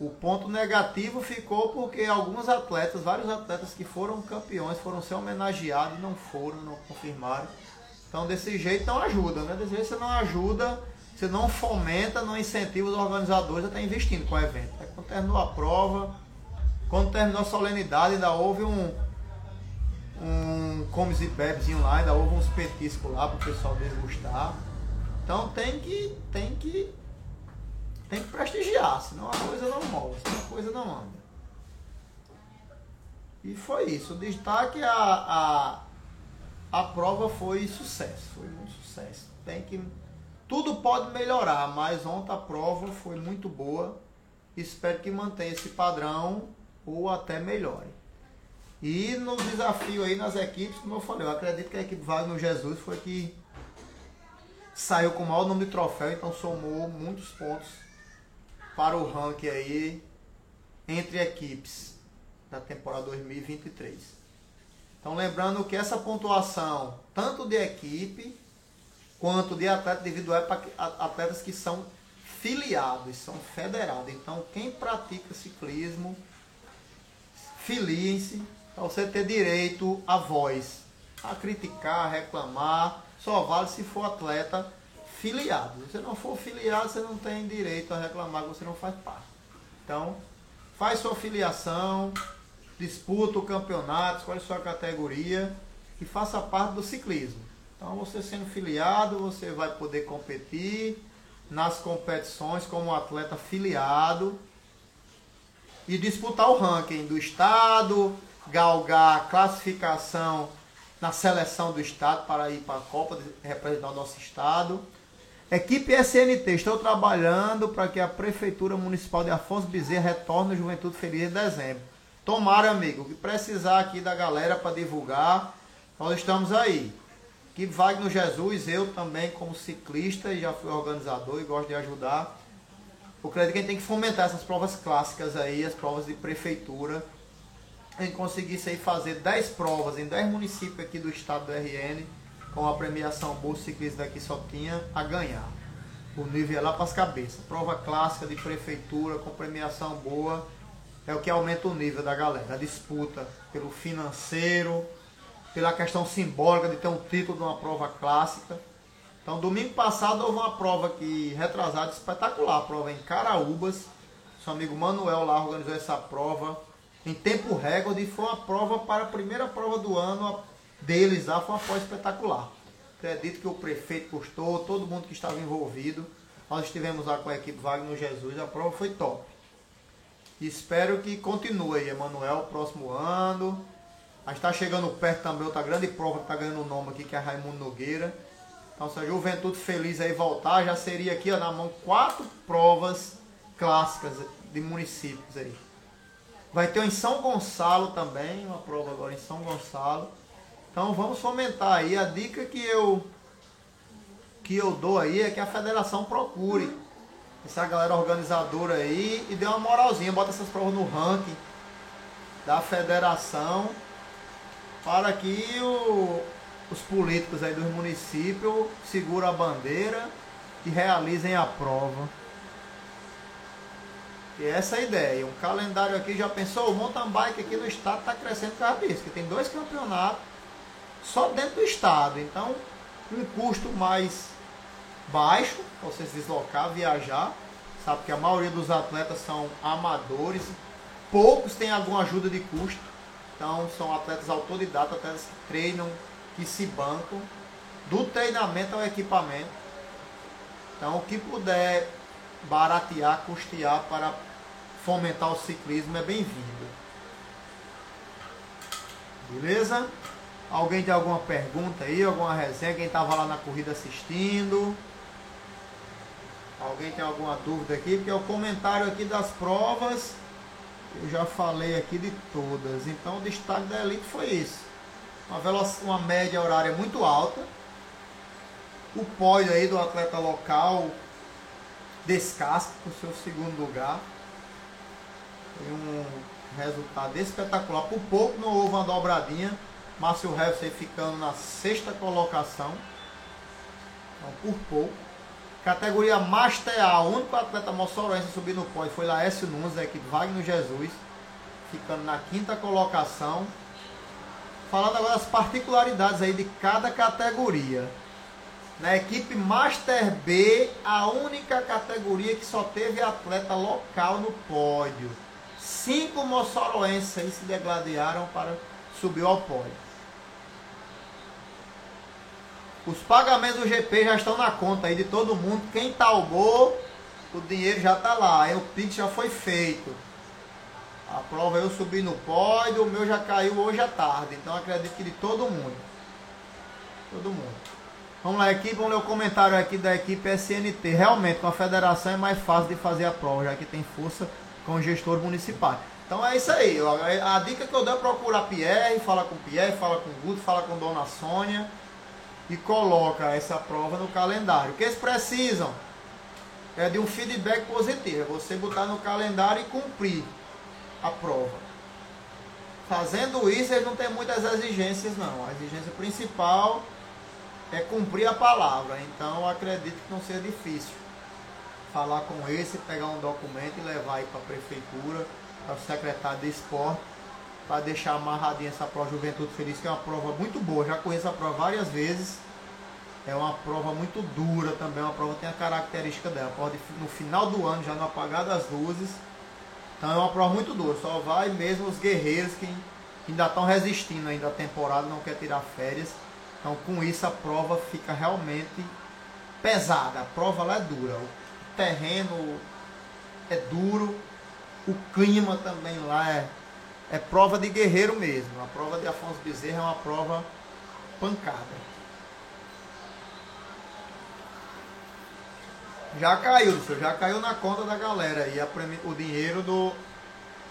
[0.00, 6.00] O ponto negativo ficou porque alguns atletas, vários atletas que foram campeões, foram ser homenageados,
[6.00, 7.46] não foram, não confirmaram.
[8.08, 9.54] Então desse jeito não ajuda, né?
[9.54, 10.82] Desse jeito você não ajuda,
[11.14, 14.72] você não fomenta, não incentiva os organizadores a estar investindo com o evento.
[14.80, 16.14] Aí, quando terminou a prova,
[16.94, 18.94] quando terminou a solenidade, ainda houve um,
[20.22, 24.54] um comes e bebezinho lá, ainda houve uns petiscos lá para o pessoal degustar.
[25.24, 26.94] Então tem que, tem que,
[28.08, 31.18] tem que prestigiar, senão a coisa não move, senão a coisa não anda.
[33.42, 34.14] E foi isso.
[34.14, 35.82] O destaque a, a,
[36.70, 39.26] a prova foi sucesso, foi muito sucesso.
[39.44, 39.82] Tem que
[40.46, 44.00] tudo pode melhorar, mas ontem a prova foi muito boa.
[44.56, 46.54] Espero que mantenha esse padrão
[46.86, 47.88] ou até melhore.
[48.82, 52.38] E no desafio aí nas equipes, como eu falei, eu acredito que a equipe Wagner
[52.38, 53.34] Jesus foi que
[54.74, 57.68] saiu com o maior número de troféu, então somou muitos pontos
[58.76, 60.02] para o ranking aí
[60.86, 61.94] entre equipes
[62.50, 63.98] da temporada 2023.
[65.00, 68.36] Então, lembrando que essa pontuação, tanto de equipe
[69.18, 71.86] quanto de atleta individual, é para atletas que são
[72.40, 74.12] filiados, são federados.
[74.12, 76.16] Então, quem pratica ciclismo,
[77.64, 78.42] filie-se
[78.74, 80.82] para você ter direito à voz,
[81.22, 83.02] a criticar, a reclamar.
[83.18, 84.70] Só vale se for atleta
[85.18, 85.80] filiado.
[85.86, 88.94] Se você não for filiado, você não tem direito a reclamar que você não faz
[88.96, 89.24] parte.
[89.84, 90.16] Então,
[90.78, 92.12] faz sua filiação,
[92.78, 95.54] disputa o campeonato, escolhe sua categoria
[96.00, 97.42] e faça parte do ciclismo.
[97.76, 100.98] Então, você sendo filiado, você vai poder competir
[101.50, 104.38] nas competições como atleta filiado
[105.86, 108.14] e disputar o ranking do estado,
[108.48, 110.48] galgar classificação
[111.00, 114.80] na seleção do estado para ir para a Copa representar o nosso estado.
[115.50, 121.30] Equipe SNT, estou trabalhando para que a Prefeitura Municipal de Afonso Bezerra retorne Juventude Feliz
[121.30, 121.82] em dezembro.
[122.24, 125.54] Tomara, amigo, que precisar aqui da galera para divulgar,
[125.98, 126.90] nós estamos aí.
[127.54, 132.40] Que Wagner Jesus, eu também como ciclista e já fui organizador e gosto de ajudar.
[133.24, 136.12] Eu acredito que a gente tem que fomentar essas provas clássicas aí, as provas de
[136.12, 137.02] prefeitura.
[137.98, 142.04] A gente conseguisse fazer 10 provas em 10 municípios aqui do estado do RN,
[142.52, 145.48] com a premiação Bolsa Ciclista daqui só tinha a ganhar.
[146.18, 147.40] O nível é lá para as cabeças.
[147.48, 150.46] Prova clássica de prefeitura com premiação boa
[151.06, 152.52] é o que aumenta o nível da galera.
[152.52, 154.84] A disputa pelo financeiro,
[155.54, 158.60] pela questão simbólica de ter um título de uma prova clássica.
[159.24, 163.86] Então, domingo passado houve uma prova que retrasada espetacular, a prova em Caraúbas.
[164.44, 166.60] Seu amigo Manuel lá organizou essa prova
[167.06, 170.40] em tempo recorde e foi uma prova para a primeira prova do ano
[170.78, 172.50] deles lá, foi uma prova espetacular.
[172.98, 176.04] Acredito que o prefeito gostou, todo mundo que estava envolvido.
[176.50, 179.24] Nós estivemos lá com a equipe Wagner Jesus, a prova foi top.
[180.38, 183.64] Espero que continue Emanuel, próximo ano.
[184.26, 187.04] A gente está chegando perto também, outra grande prova que está ganhando o nome aqui,
[187.04, 188.14] que é Raimundo Nogueira.
[188.74, 193.18] Então, se a Juventude Feliz aí voltar, já seria aqui ó, na mão quatro provas
[193.56, 194.14] clássicas
[194.52, 195.54] de municípios aí.
[196.52, 200.10] Vai ter em São Gonçalo também, uma prova agora em São Gonçalo.
[200.70, 201.96] Então vamos fomentar aí.
[201.96, 203.04] A dica que eu
[204.42, 206.70] que eu dou aí é que a federação procure
[207.46, 211.36] essa galera organizadora aí e dê uma moralzinha, bota essas provas no ranking
[212.44, 213.70] da federação
[214.84, 216.22] para que o,
[216.70, 220.08] os políticos aí dos municípios seguram a bandeira
[220.64, 222.08] e realizem a prova.
[224.38, 225.26] E essa é a ideia.
[225.26, 226.70] Um calendário aqui, já pensou?
[226.70, 230.18] O mountain bike aqui no estado está crescendo cada vez, que tem dois campeonatos
[231.04, 232.18] só dentro do estado.
[232.18, 232.54] Então,
[233.12, 234.28] um custo mais
[235.08, 237.32] baixo, você se deslocar, viajar.
[237.84, 240.42] Sabe que a maioria dos atletas são amadores,
[241.12, 242.80] poucos têm alguma ajuda de custo.
[243.36, 245.88] Então, são atletas autodidatas, atletas que treinam,
[246.36, 247.20] que se bancam,
[247.90, 249.48] do treinamento ao equipamento.
[250.76, 251.88] Então, o que puder
[252.44, 254.12] baratear, custear para
[254.84, 256.66] fomentar o ciclismo é bem-vindo.
[259.30, 259.88] Beleza?
[260.50, 262.74] Alguém tem alguma pergunta aí, alguma resenha?
[262.74, 264.76] Quem estava lá na corrida assistindo?
[266.60, 267.96] Alguém tem alguma dúvida aqui?
[267.96, 270.12] Porque o comentário aqui das provas,
[271.02, 272.86] eu já falei aqui de todas.
[272.86, 274.63] Então o destaque da Elite foi isso.
[275.28, 277.40] Uma, uma média horária muito alta.
[278.94, 280.88] O pódio aí do atleta local
[282.06, 283.98] descasca com o seu segundo lugar.
[285.56, 286.04] Foi um
[286.56, 287.82] resultado espetacular.
[287.82, 289.52] Por pouco não houve uma dobradinha.
[289.98, 292.72] Márcio Helfer ficando na sexta colocação.
[294.18, 294.92] Então, por pouco.
[295.64, 299.82] Categoria Master A, o único atleta moçoroense a subir no pódio foi Laércio Nunes, da
[299.82, 300.90] equipe Wagner Jesus,
[301.70, 303.46] ficando na quinta colocação.
[304.74, 307.88] Falando agora das particularidades aí de cada categoria.
[308.80, 315.08] Na equipe Master B, a única categoria que só teve atleta local no pódio.
[315.60, 318.56] Cinco moçoroenses aí se degladiaram para
[319.00, 319.70] subir ao pódio.
[322.84, 325.62] Os pagamentos do GP já estão na conta aí de todo mundo.
[325.72, 326.76] Quem talbou,
[327.32, 328.48] o dinheiro já está lá.
[328.56, 329.94] O Pix já foi feito.
[331.14, 334.34] A prova eu subi no pódio, o meu já caiu hoje à tarde.
[334.34, 335.76] Então acredito que de todo mundo.
[337.12, 337.54] Todo mundo.
[338.24, 340.88] Vamos lá, equipe, vamos ler o comentário aqui da equipe SNT.
[340.88, 344.28] Realmente, com a federação é mais fácil de fazer a prova, já que tem força
[344.66, 345.78] com o gestor municipal.
[346.04, 346.78] Então é isso aí.
[347.22, 350.62] A dica que eu dou é procurar Pierre, fala com Pierre, fala com Guto, fala
[350.62, 351.70] com Dona Sônia
[352.50, 354.72] e coloca essa prova no calendário.
[354.72, 355.70] O que eles precisam
[356.76, 360.24] é de um feedback positivo, é você botar no calendário e cumprir
[361.04, 361.56] a prova.
[362.88, 365.46] Fazendo isso, eles não têm muitas exigências, não.
[365.46, 366.82] A exigência principal
[367.72, 368.98] é cumprir a palavra.
[369.00, 370.94] Então, acredito que não seja difícil
[371.92, 375.24] falar com esse, pegar um documento e levar aí para a prefeitura,
[375.64, 377.00] para o secretário de esporte
[377.66, 380.84] para deixar amarradinha essa prova Juventude Feliz, que é uma prova muito boa.
[380.84, 382.38] Já conheço a prova várias vezes.
[383.26, 386.52] É uma prova muito dura também, uma prova que tem a característica dela.
[386.56, 389.08] Pode no final do ano, já no apagar das luzes.
[389.96, 390.98] Então é uma prova muito dura.
[391.00, 392.68] Só vai mesmo os guerreiros que
[393.28, 396.10] ainda estão resistindo ainda a temporada, não quer tirar férias.
[396.60, 398.84] Então com isso a prova fica realmente
[399.62, 400.20] pesada.
[400.20, 401.14] A prova lá é dura.
[401.14, 401.28] O
[401.76, 402.58] terreno
[403.50, 404.14] é duro.
[404.86, 406.46] O clima também lá é
[407.10, 408.50] é prova de guerreiro mesmo.
[408.62, 410.44] A prova de Afonso Bezerra é uma prova
[411.20, 411.93] pancada.
[416.20, 418.60] Já caiu, senhor, já caiu na conta da galera aí
[419.04, 419.92] o dinheiro do,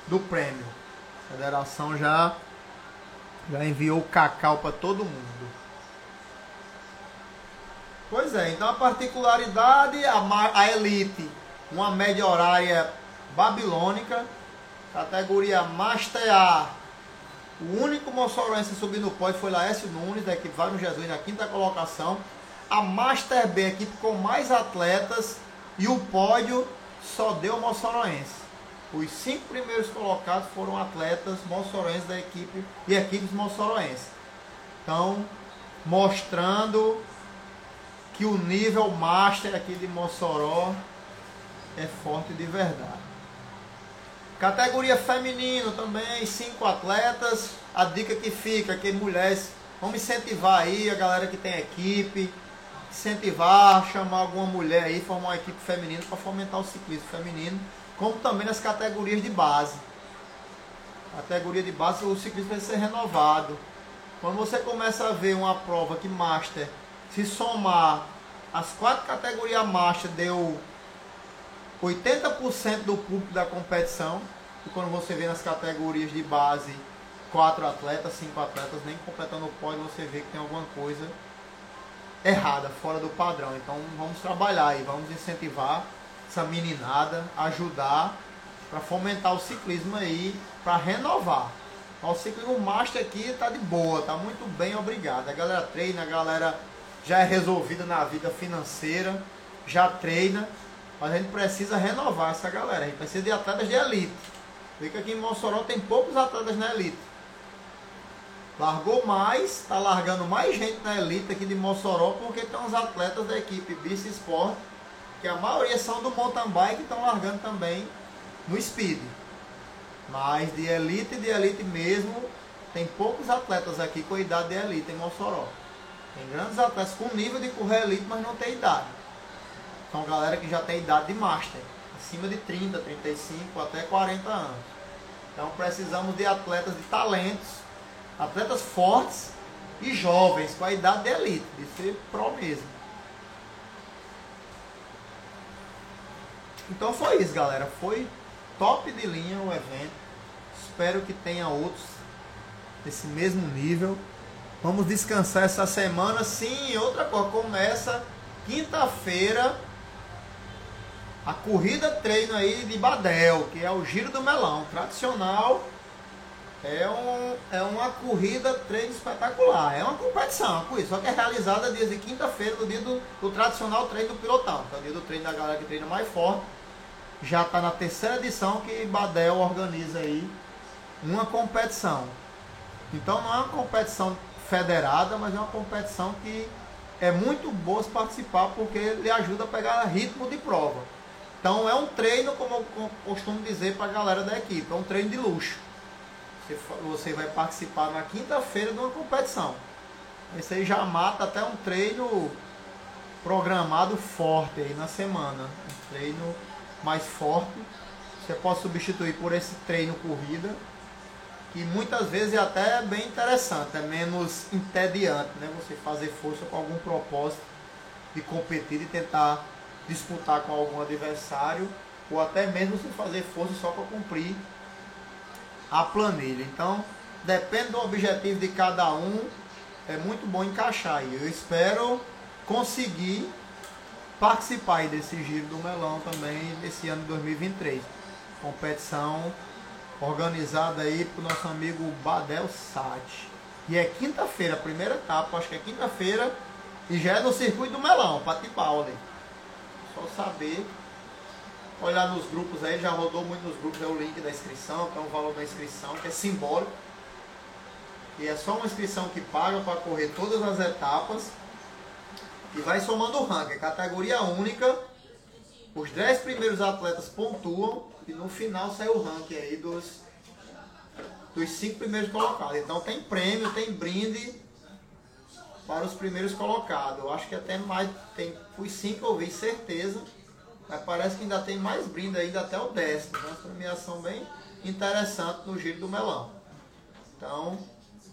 [0.07, 0.65] do prêmio.
[1.27, 2.33] A federação já,
[3.51, 5.53] já enviou cacau para todo mundo.
[8.09, 10.21] Pois é, então a particularidade, a,
[10.53, 11.29] a elite,
[11.71, 12.89] uma média horária
[13.35, 14.23] babilônica,
[14.93, 16.69] Categoria Master A.
[17.59, 21.17] O único moçoroense a subir no pódio foi Laércio Nunes, da equipe Wagner Jesus, na
[21.17, 22.17] quinta colocação.
[22.74, 25.38] A Master B, a equipe com mais atletas.
[25.78, 26.67] E o pódio
[27.15, 28.41] só deu moçoroense.
[28.91, 34.07] Os cinco primeiros colocados foram atletas moçoroenses da equipe e equipes moçoroenses.
[34.82, 35.24] Então,
[35.86, 36.99] mostrando
[38.15, 40.74] que o nível Master aqui de Mossoró
[41.78, 43.03] é forte de verdade.
[44.39, 47.51] Categoria feminino também, cinco atletas.
[47.76, 49.49] A dica que fica, que mulheres,
[49.80, 52.34] vamos incentivar aí a galera que tem equipe,
[52.93, 57.59] incentivar, chamar alguma mulher aí, formar uma equipe feminina para fomentar o ciclismo feminino,
[57.97, 59.75] como também nas categorias de base.
[61.15, 63.57] Categoria de base, o ciclismo vai ser renovado.
[64.21, 66.69] Quando você começa a ver uma prova que Master,
[67.13, 68.05] se somar
[68.53, 70.57] as quatro categorias Master, deu
[71.81, 74.21] 80% do público da competição.
[74.65, 76.73] E quando você vê nas categorias de base
[77.31, 81.09] quatro atletas, cinco atletas, nem completando o pódio, você vê que tem alguma coisa
[82.24, 83.55] errada, fora do padrão.
[83.57, 85.84] Então vamos trabalhar aí, vamos incentivar
[86.30, 88.17] essa meninada, ajudar
[88.69, 91.51] para fomentar o ciclismo aí, para renovar.
[92.01, 95.30] O ciclismo master aqui tá de boa, tá muito bem, obrigado.
[95.30, 96.59] A galera treina, a galera
[97.05, 99.21] já é resolvida na vida financeira,
[99.67, 100.49] já treina,
[100.99, 102.84] mas a gente precisa renovar essa galera.
[102.84, 104.11] A gente precisa de atletas de elite.
[104.80, 106.97] Fica aqui em Mossoró tem poucos atletas na elite.
[108.60, 113.26] Largou mais, está largando mais gente na elite aqui de Mossoró, porque tem uns atletas
[113.26, 114.56] da equipe Bici Sport,
[115.22, 117.88] que a maioria são do mountain bike estão largando também
[118.47, 118.99] no speed.
[120.10, 122.14] Mas de elite de elite mesmo,
[122.74, 125.47] tem poucos atletas aqui com idade de elite em Mossoró.
[126.14, 128.86] Tem grandes atletas com nível de correr elite, mas não tem idade.
[129.91, 131.62] São galera que já tem idade de master,
[131.97, 134.58] acima de 30, 35, até 40 anos.
[135.34, 137.62] Então precisamos de atletas de talentos
[138.20, 139.32] atletas fortes
[139.82, 142.74] e jovens, com a idade de elite, de ser pró mesmo.
[146.70, 147.70] Então foi isso, galera.
[147.80, 148.07] Foi
[148.57, 149.91] top de linha o evento.
[150.61, 151.84] Espero que tenha outros
[152.86, 153.97] desse mesmo nível.
[154.61, 156.24] Vamos descansar essa semana.
[156.24, 158.03] Sim, outra coisa, começa
[158.45, 159.57] quinta-feira
[161.26, 165.64] a corrida treino aí de Badel, que é o Giro do Melão, tradicional
[166.64, 169.78] é, um, é uma corrida treino espetacular.
[169.78, 173.01] É uma competição, uma corrida, só que é realizada dia de quinta-feira, no dia do,
[173.22, 175.86] do, tradicional treino do pilotão, que é o dia do treino da galera que treina
[175.86, 176.41] mais forte.
[177.22, 180.28] Já está na terceira edição que Badel organiza aí
[181.03, 182.05] uma competição.
[182.93, 184.16] Então não é uma competição
[184.49, 186.47] federada, mas é uma competição que
[187.01, 190.80] é muito boa participar porque ele ajuda a pegar ritmo de prova.
[191.39, 194.84] Então é um treino, como eu costumo dizer para a galera da equipe, é um
[194.84, 195.62] treino de luxo.
[196.47, 199.55] Você, você vai participar na quinta-feira de uma competição.
[200.37, 202.31] Esse aí já mata até um treino
[203.23, 205.43] programado forte aí na semana.
[205.43, 206.35] Um treino
[206.83, 207.51] mais forte.
[208.25, 210.53] Você pode substituir por esse treino corrida.
[211.53, 215.47] Que muitas vezes é até bem interessante, é menos entediante, né?
[215.59, 217.43] Você fazer força com algum propósito
[218.15, 219.45] de competir e tentar
[219.87, 221.69] disputar com algum adversário,
[222.09, 224.35] ou até mesmo você fazer força só para cumprir
[225.74, 226.43] a planilha.
[226.43, 226.86] Então,
[227.24, 229.19] depende do objetivo de cada um,
[229.89, 231.03] é muito bom encaixar.
[231.03, 231.99] E eu espero
[232.45, 233.28] conseguir
[234.19, 237.82] participar desse giro do melão também nesse ano de 2023.
[238.39, 239.34] Competição
[239.99, 243.28] organizada aí pro nosso amigo Badel Sati.
[243.67, 246.32] E é quinta-feira, a primeira etapa, acho que é quinta-feira,
[246.89, 248.93] e já é no circuito do melão, Patipaule.
[249.95, 250.65] Só saber
[251.82, 254.97] olhar nos grupos aí, já rodou muito nos grupos, é o link da inscrição, que
[254.97, 256.71] é o valor da inscrição, que é simbólico.
[258.19, 261.32] E é só uma inscrição que paga para correr todas as etapas.
[262.55, 264.78] E vai somando o ranking, é categoria única.
[265.74, 270.03] Os 10 primeiros atletas pontuam e no final sai o ranking aí dos
[271.36, 272.57] dos cinco primeiros colocados.
[272.57, 274.34] Então tem prêmio, tem brinde
[275.65, 276.99] para os primeiros colocados.
[276.99, 280.01] Eu acho que até mais tem os cinco eu vi certeza.
[280.68, 283.18] Mas parece que ainda tem mais brinde ainda até o décimo.
[283.18, 284.26] Então, uma premiação bem
[284.64, 286.32] interessante no Giro do Melão.
[287.18, 287.57] Então,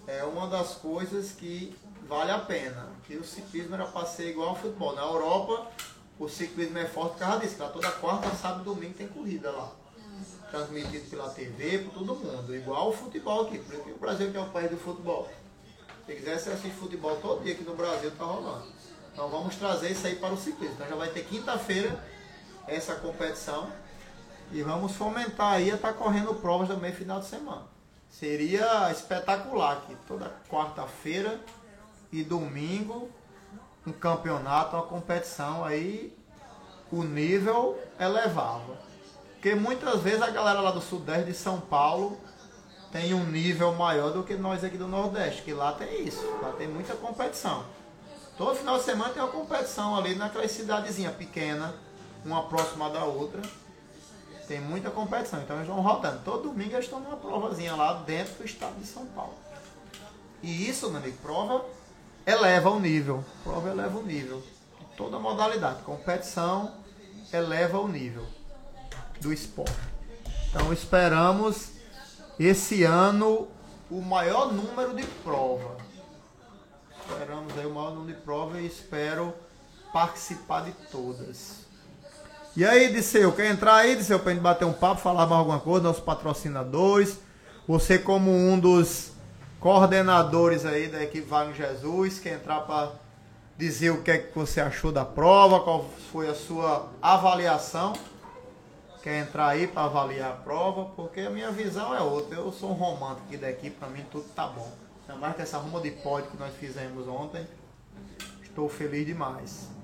[0.07, 1.77] é uma das coisas que
[2.09, 2.89] vale a pena.
[3.07, 4.95] Que o ciclismo era para ser igual ao futebol.
[4.95, 5.71] Na Europa,
[6.19, 7.57] o ciclismo é forte por causa disso.
[7.57, 9.73] Toda quarta, sábado e domingo tem corrida lá.
[10.51, 12.55] Transmitido pela TV, por todo mundo.
[12.55, 13.59] Igual o futebol aqui.
[13.59, 15.29] Porque o Brasil que é o país do futebol.
[16.07, 18.67] Se quiser, você assiste futebol todo dia aqui no Brasil, tá rolando.
[19.13, 20.75] Então vamos trazer isso aí para o ciclismo.
[20.75, 22.03] Então já vai ter quinta-feira
[22.71, 23.71] essa competição
[24.53, 27.63] e vamos fomentar aí a estar tá correndo provas também final de semana.
[28.09, 31.41] Seria espetacular aqui, toda quarta-feira
[32.13, 33.09] e domingo,
[33.87, 36.17] um campeonato, uma competição aí,
[36.91, 38.79] o nível elevava.
[39.35, 42.19] Porque muitas vezes a galera lá do Sudeste de São Paulo
[42.91, 46.53] tem um nível maior do que nós aqui do Nordeste, que lá tem isso, lá
[46.53, 47.65] tem muita competição.
[48.37, 51.73] Todo final de semana tem uma competição ali naquela cidadezinha pequena
[52.25, 53.41] uma próxima da outra.
[54.47, 56.23] Tem muita competição, então eles vão rodando.
[56.25, 59.35] Todo domingo eles estão numa provazinha lá dentro do estado de São Paulo.
[60.43, 61.65] E isso, meu amigo, prova
[62.27, 63.25] eleva o nível.
[63.45, 64.43] Prova eleva o nível.
[64.97, 65.83] Toda modalidade.
[65.83, 66.75] Competição
[67.33, 68.27] eleva o nível
[69.21, 69.73] do esporte.
[70.49, 71.73] Então esperamos
[72.39, 73.49] esse ano
[73.91, 75.77] o maior número de prova.
[77.01, 79.35] Esperamos aí o maior número de prova e espero
[79.93, 81.70] participar de todas.
[82.61, 85.59] E aí, Disseu, quer entrar aí, Disseu, pra gente bater um papo, falar mais alguma
[85.59, 87.19] coisa, nossos patrocinadores.
[87.67, 89.13] Você como um dos
[89.59, 92.93] coordenadores aí da equipe Wagner Jesus, quer entrar para
[93.57, 97.95] dizer o que é que você achou da prova, qual foi a sua avaliação.
[99.03, 102.37] quer entrar aí para avaliar a prova, porque a minha visão é outra.
[102.37, 104.71] Eu sou um romântico aqui da equipe, para mim tudo tá bom.
[105.09, 107.49] Ainda mais que essa ruma de pódio que nós fizemos ontem.
[108.43, 109.80] Estou feliz demais.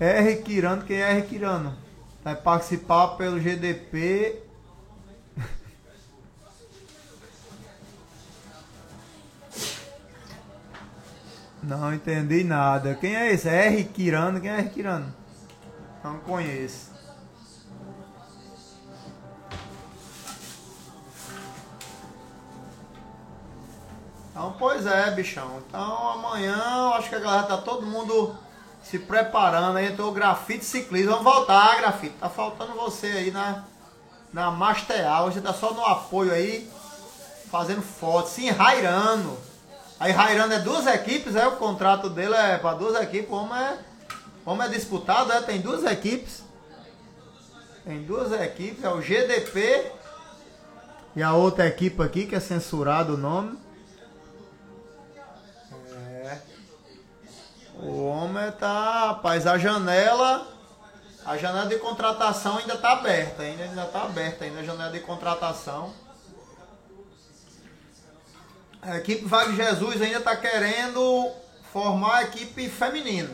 [0.00, 1.76] R Quirano, quem é R Quirano?
[2.24, 4.42] Vai participar pelo GDP.
[11.62, 12.94] Não entendi nada.
[12.96, 13.48] Quem é esse?
[13.48, 14.40] R Quirano?
[14.40, 15.14] Quem é R Quirano?
[16.02, 16.92] Não conheço.
[24.30, 25.62] Então, pois é, bichão.
[25.68, 28.36] Então, amanhã, acho que a galera tá todo mundo
[28.84, 31.10] se preparando aí, entrou o grafite ciclismo.
[31.12, 32.14] Vamos voltar, grafite.
[32.20, 33.64] Tá faltando você aí na,
[34.32, 35.32] na Masteal.
[35.32, 36.70] Você tá só no apoio aí,
[37.50, 39.36] fazendo fotos, se enrairando.
[39.98, 43.58] Aí Rairando é duas equipes, é o contrato dele é para duas equipes, o homem
[43.58, 43.78] é,
[44.44, 46.42] o homem é disputado, é, tem duas equipes.
[47.84, 49.92] Tem duas equipes, é o GDP
[51.16, 53.56] e a outra equipe aqui que é censurado o nome.
[57.82, 60.46] O homem tá, rapaz, a janela,
[61.24, 65.00] a janela de contratação ainda tá aberta, ainda ainda tá aberta ainda a janela de
[65.00, 65.92] contratação.
[68.80, 71.32] A equipe Vague Jesus ainda tá querendo
[71.72, 73.30] formar a equipe feminina.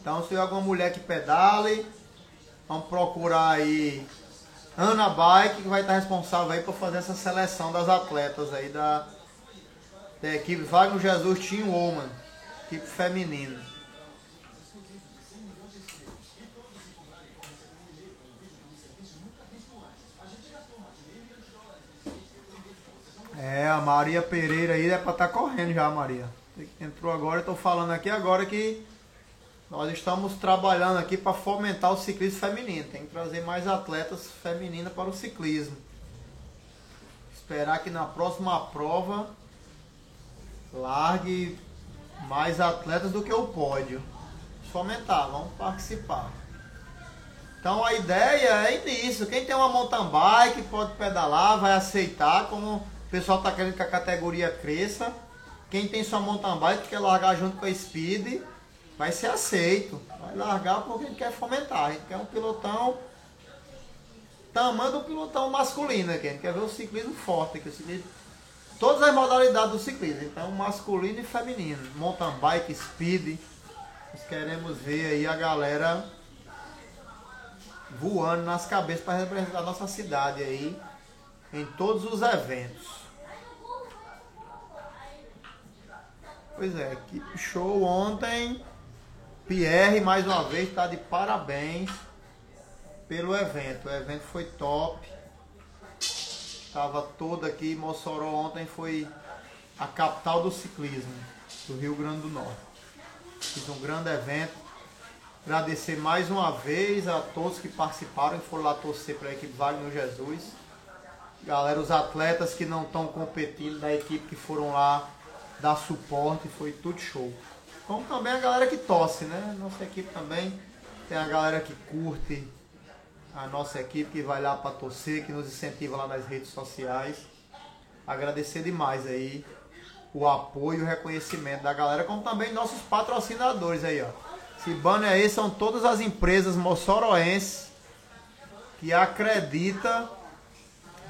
[0.00, 1.86] Então se alguma mulher que pedale,
[2.68, 4.06] vamos procurar aí
[4.76, 9.06] Ana Bike, que vai estar responsável aí por fazer essa seleção das atletas aí da,
[10.20, 12.08] da equipe Wagner Jesus Team Woman
[12.68, 13.58] equipe feminina.
[23.38, 26.28] É, a Maria Pereira aí é para estar tá correndo já, Maria.
[26.78, 28.84] Entrou agora, estou falando aqui agora que
[29.70, 32.86] nós estamos trabalhando aqui para fomentar o ciclismo feminino.
[32.90, 35.76] Tem que trazer mais atletas femininas para o ciclismo.
[37.34, 39.30] Esperar que na próxima prova
[40.72, 41.58] largue
[42.26, 44.02] mais atletas do que o pódio.
[44.72, 46.30] Fomentar, vamos participar.
[47.60, 49.26] Então a ideia é nisso.
[49.26, 53.82] Quem tem uma mountain bike pode pedalar, vai aceitar, como o pessoal está querendo que
[53.82, 55.12] a categoria cresça.
[55.70, 58.40] Quem tem sua mountain bike quer largar junto com a speed,
[58.96, 60.00] vai ser aceito.
[60.20, 61.86] Vai largar porque a gente quer fomentar.
[61.86, 62.96] A gente quer um pilotão
[64.52, 66.28] tamanho do pilotão masculino aqui.
[66.28, 68.04] A gente quer ver o ciclismo forte, que o ciclismo
[68.78, 73.38] todas as modalidades do ciclismo, então masculino e feminino, mountain bike, speed.
[74.12, 76.04] Nós queremos ver aí a galera
[78.00, 80.78] voando nas cabeças para representar a nossa cidade aí
[81.52, 82.98] em todos os eventos.
[86.56, 88.64] Pois é, que show ontem.
[89.46, 91.90] Pierre mais uma vez está de parabéns
[93.08, 93.88] pelo evento.
[93.88, 95.17] O evento foi top.
[96.78, 97.74] Estava toda aqui.
[97.74, 99.04] Mossoró ontem foi
[99.76, 101.12] a capital do ciclismo
[101.66, 102.54] do Rio Grande do Norte.
[103.40, 104.54] Fiz um grande evento.
[105.44, 109.52] Agradecer mais uma vez a todos que participaram e foram lá torcer para a equipe
[109.54, 110.52] Wagner Jesus.
[111.42, 115.10] Galera, os atletas que não estão competindo da equipe que foram lá
[115.58, 117.32] dar suporte, foi tudo show.
[117.88, 119.56] Como também a galera que torce, né?
[119.58, 120.56] Nossa equipe também
[121.08, 122.46] tem a galera que curte
[123.34, 127.16] a nossa equipe que vai lá para torcer, que nos incentiva lá nas redes sociais.
[128.06, 129.44] Agradecer demais aí
[130.12, 134.08] o apoio e o reconhecimento da galera, como também nossos patrocinadores aí, ó.
[134.58, 137.68] Esse banner aí são todas as empresas moçoroenses
[138.80, 140.10] que acredita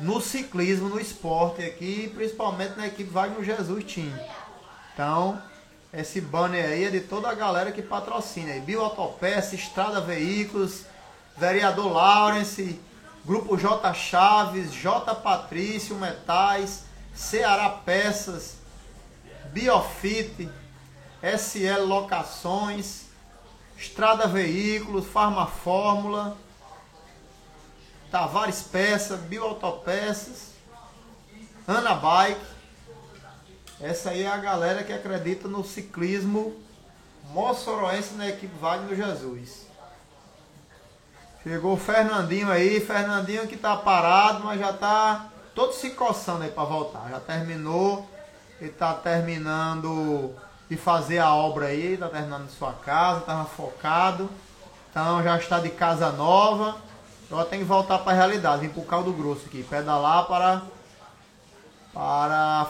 [0.00, 4.12] no ciclismo, no esporte aqui, principalmente na equipe Wagner Jesus Team.
[4.92, 5.40] Então,
[5.92, 8.62] esse banner aí é de toda a galera que patrocina aí.
[9.52, 10.84] Estrada Veículos,
[11.38, 12.78] vereador Lawrence,
[13.24, 16.84] Grupo J Chaves, J Patrício Metais,
[17.14, 18.56] Ceará Peças,
[19.52, 20.48] Biofit,
[21.22, 23.06] SL Locações,
[23.76, 26.36] Estrada Veículos, Farma Fórmula,
[28.10, 30.52] Tavares Peças, Bioautopeças,
[31.66, 32.58] Ana Bike.
[33.80, 36.56] Essa aí é a galera que acredita no ciclismo
[37.30, 39.67] moçoroense na equipe Wagner Jesus.
[41.42, 46.50] Chegou o Fernandinho aí, Fernandinho que tá parado, mas já tá todo se coçando aí
[46.50, 47.08] para voltar.
[47.10, 48.08] Já terminou,
[48.60, 50.34] ele tá terminando
[50.68, 54.28] de fazer a obra aí, tá terminando sua casa, tava focado.
[54.90, 56.76] Então já está de casa nova.
[57.30, 60.62] Agora tem que voltar para a realidade, vir pro caldo grosso aqui, pedalar para
[61.92, 62.68] para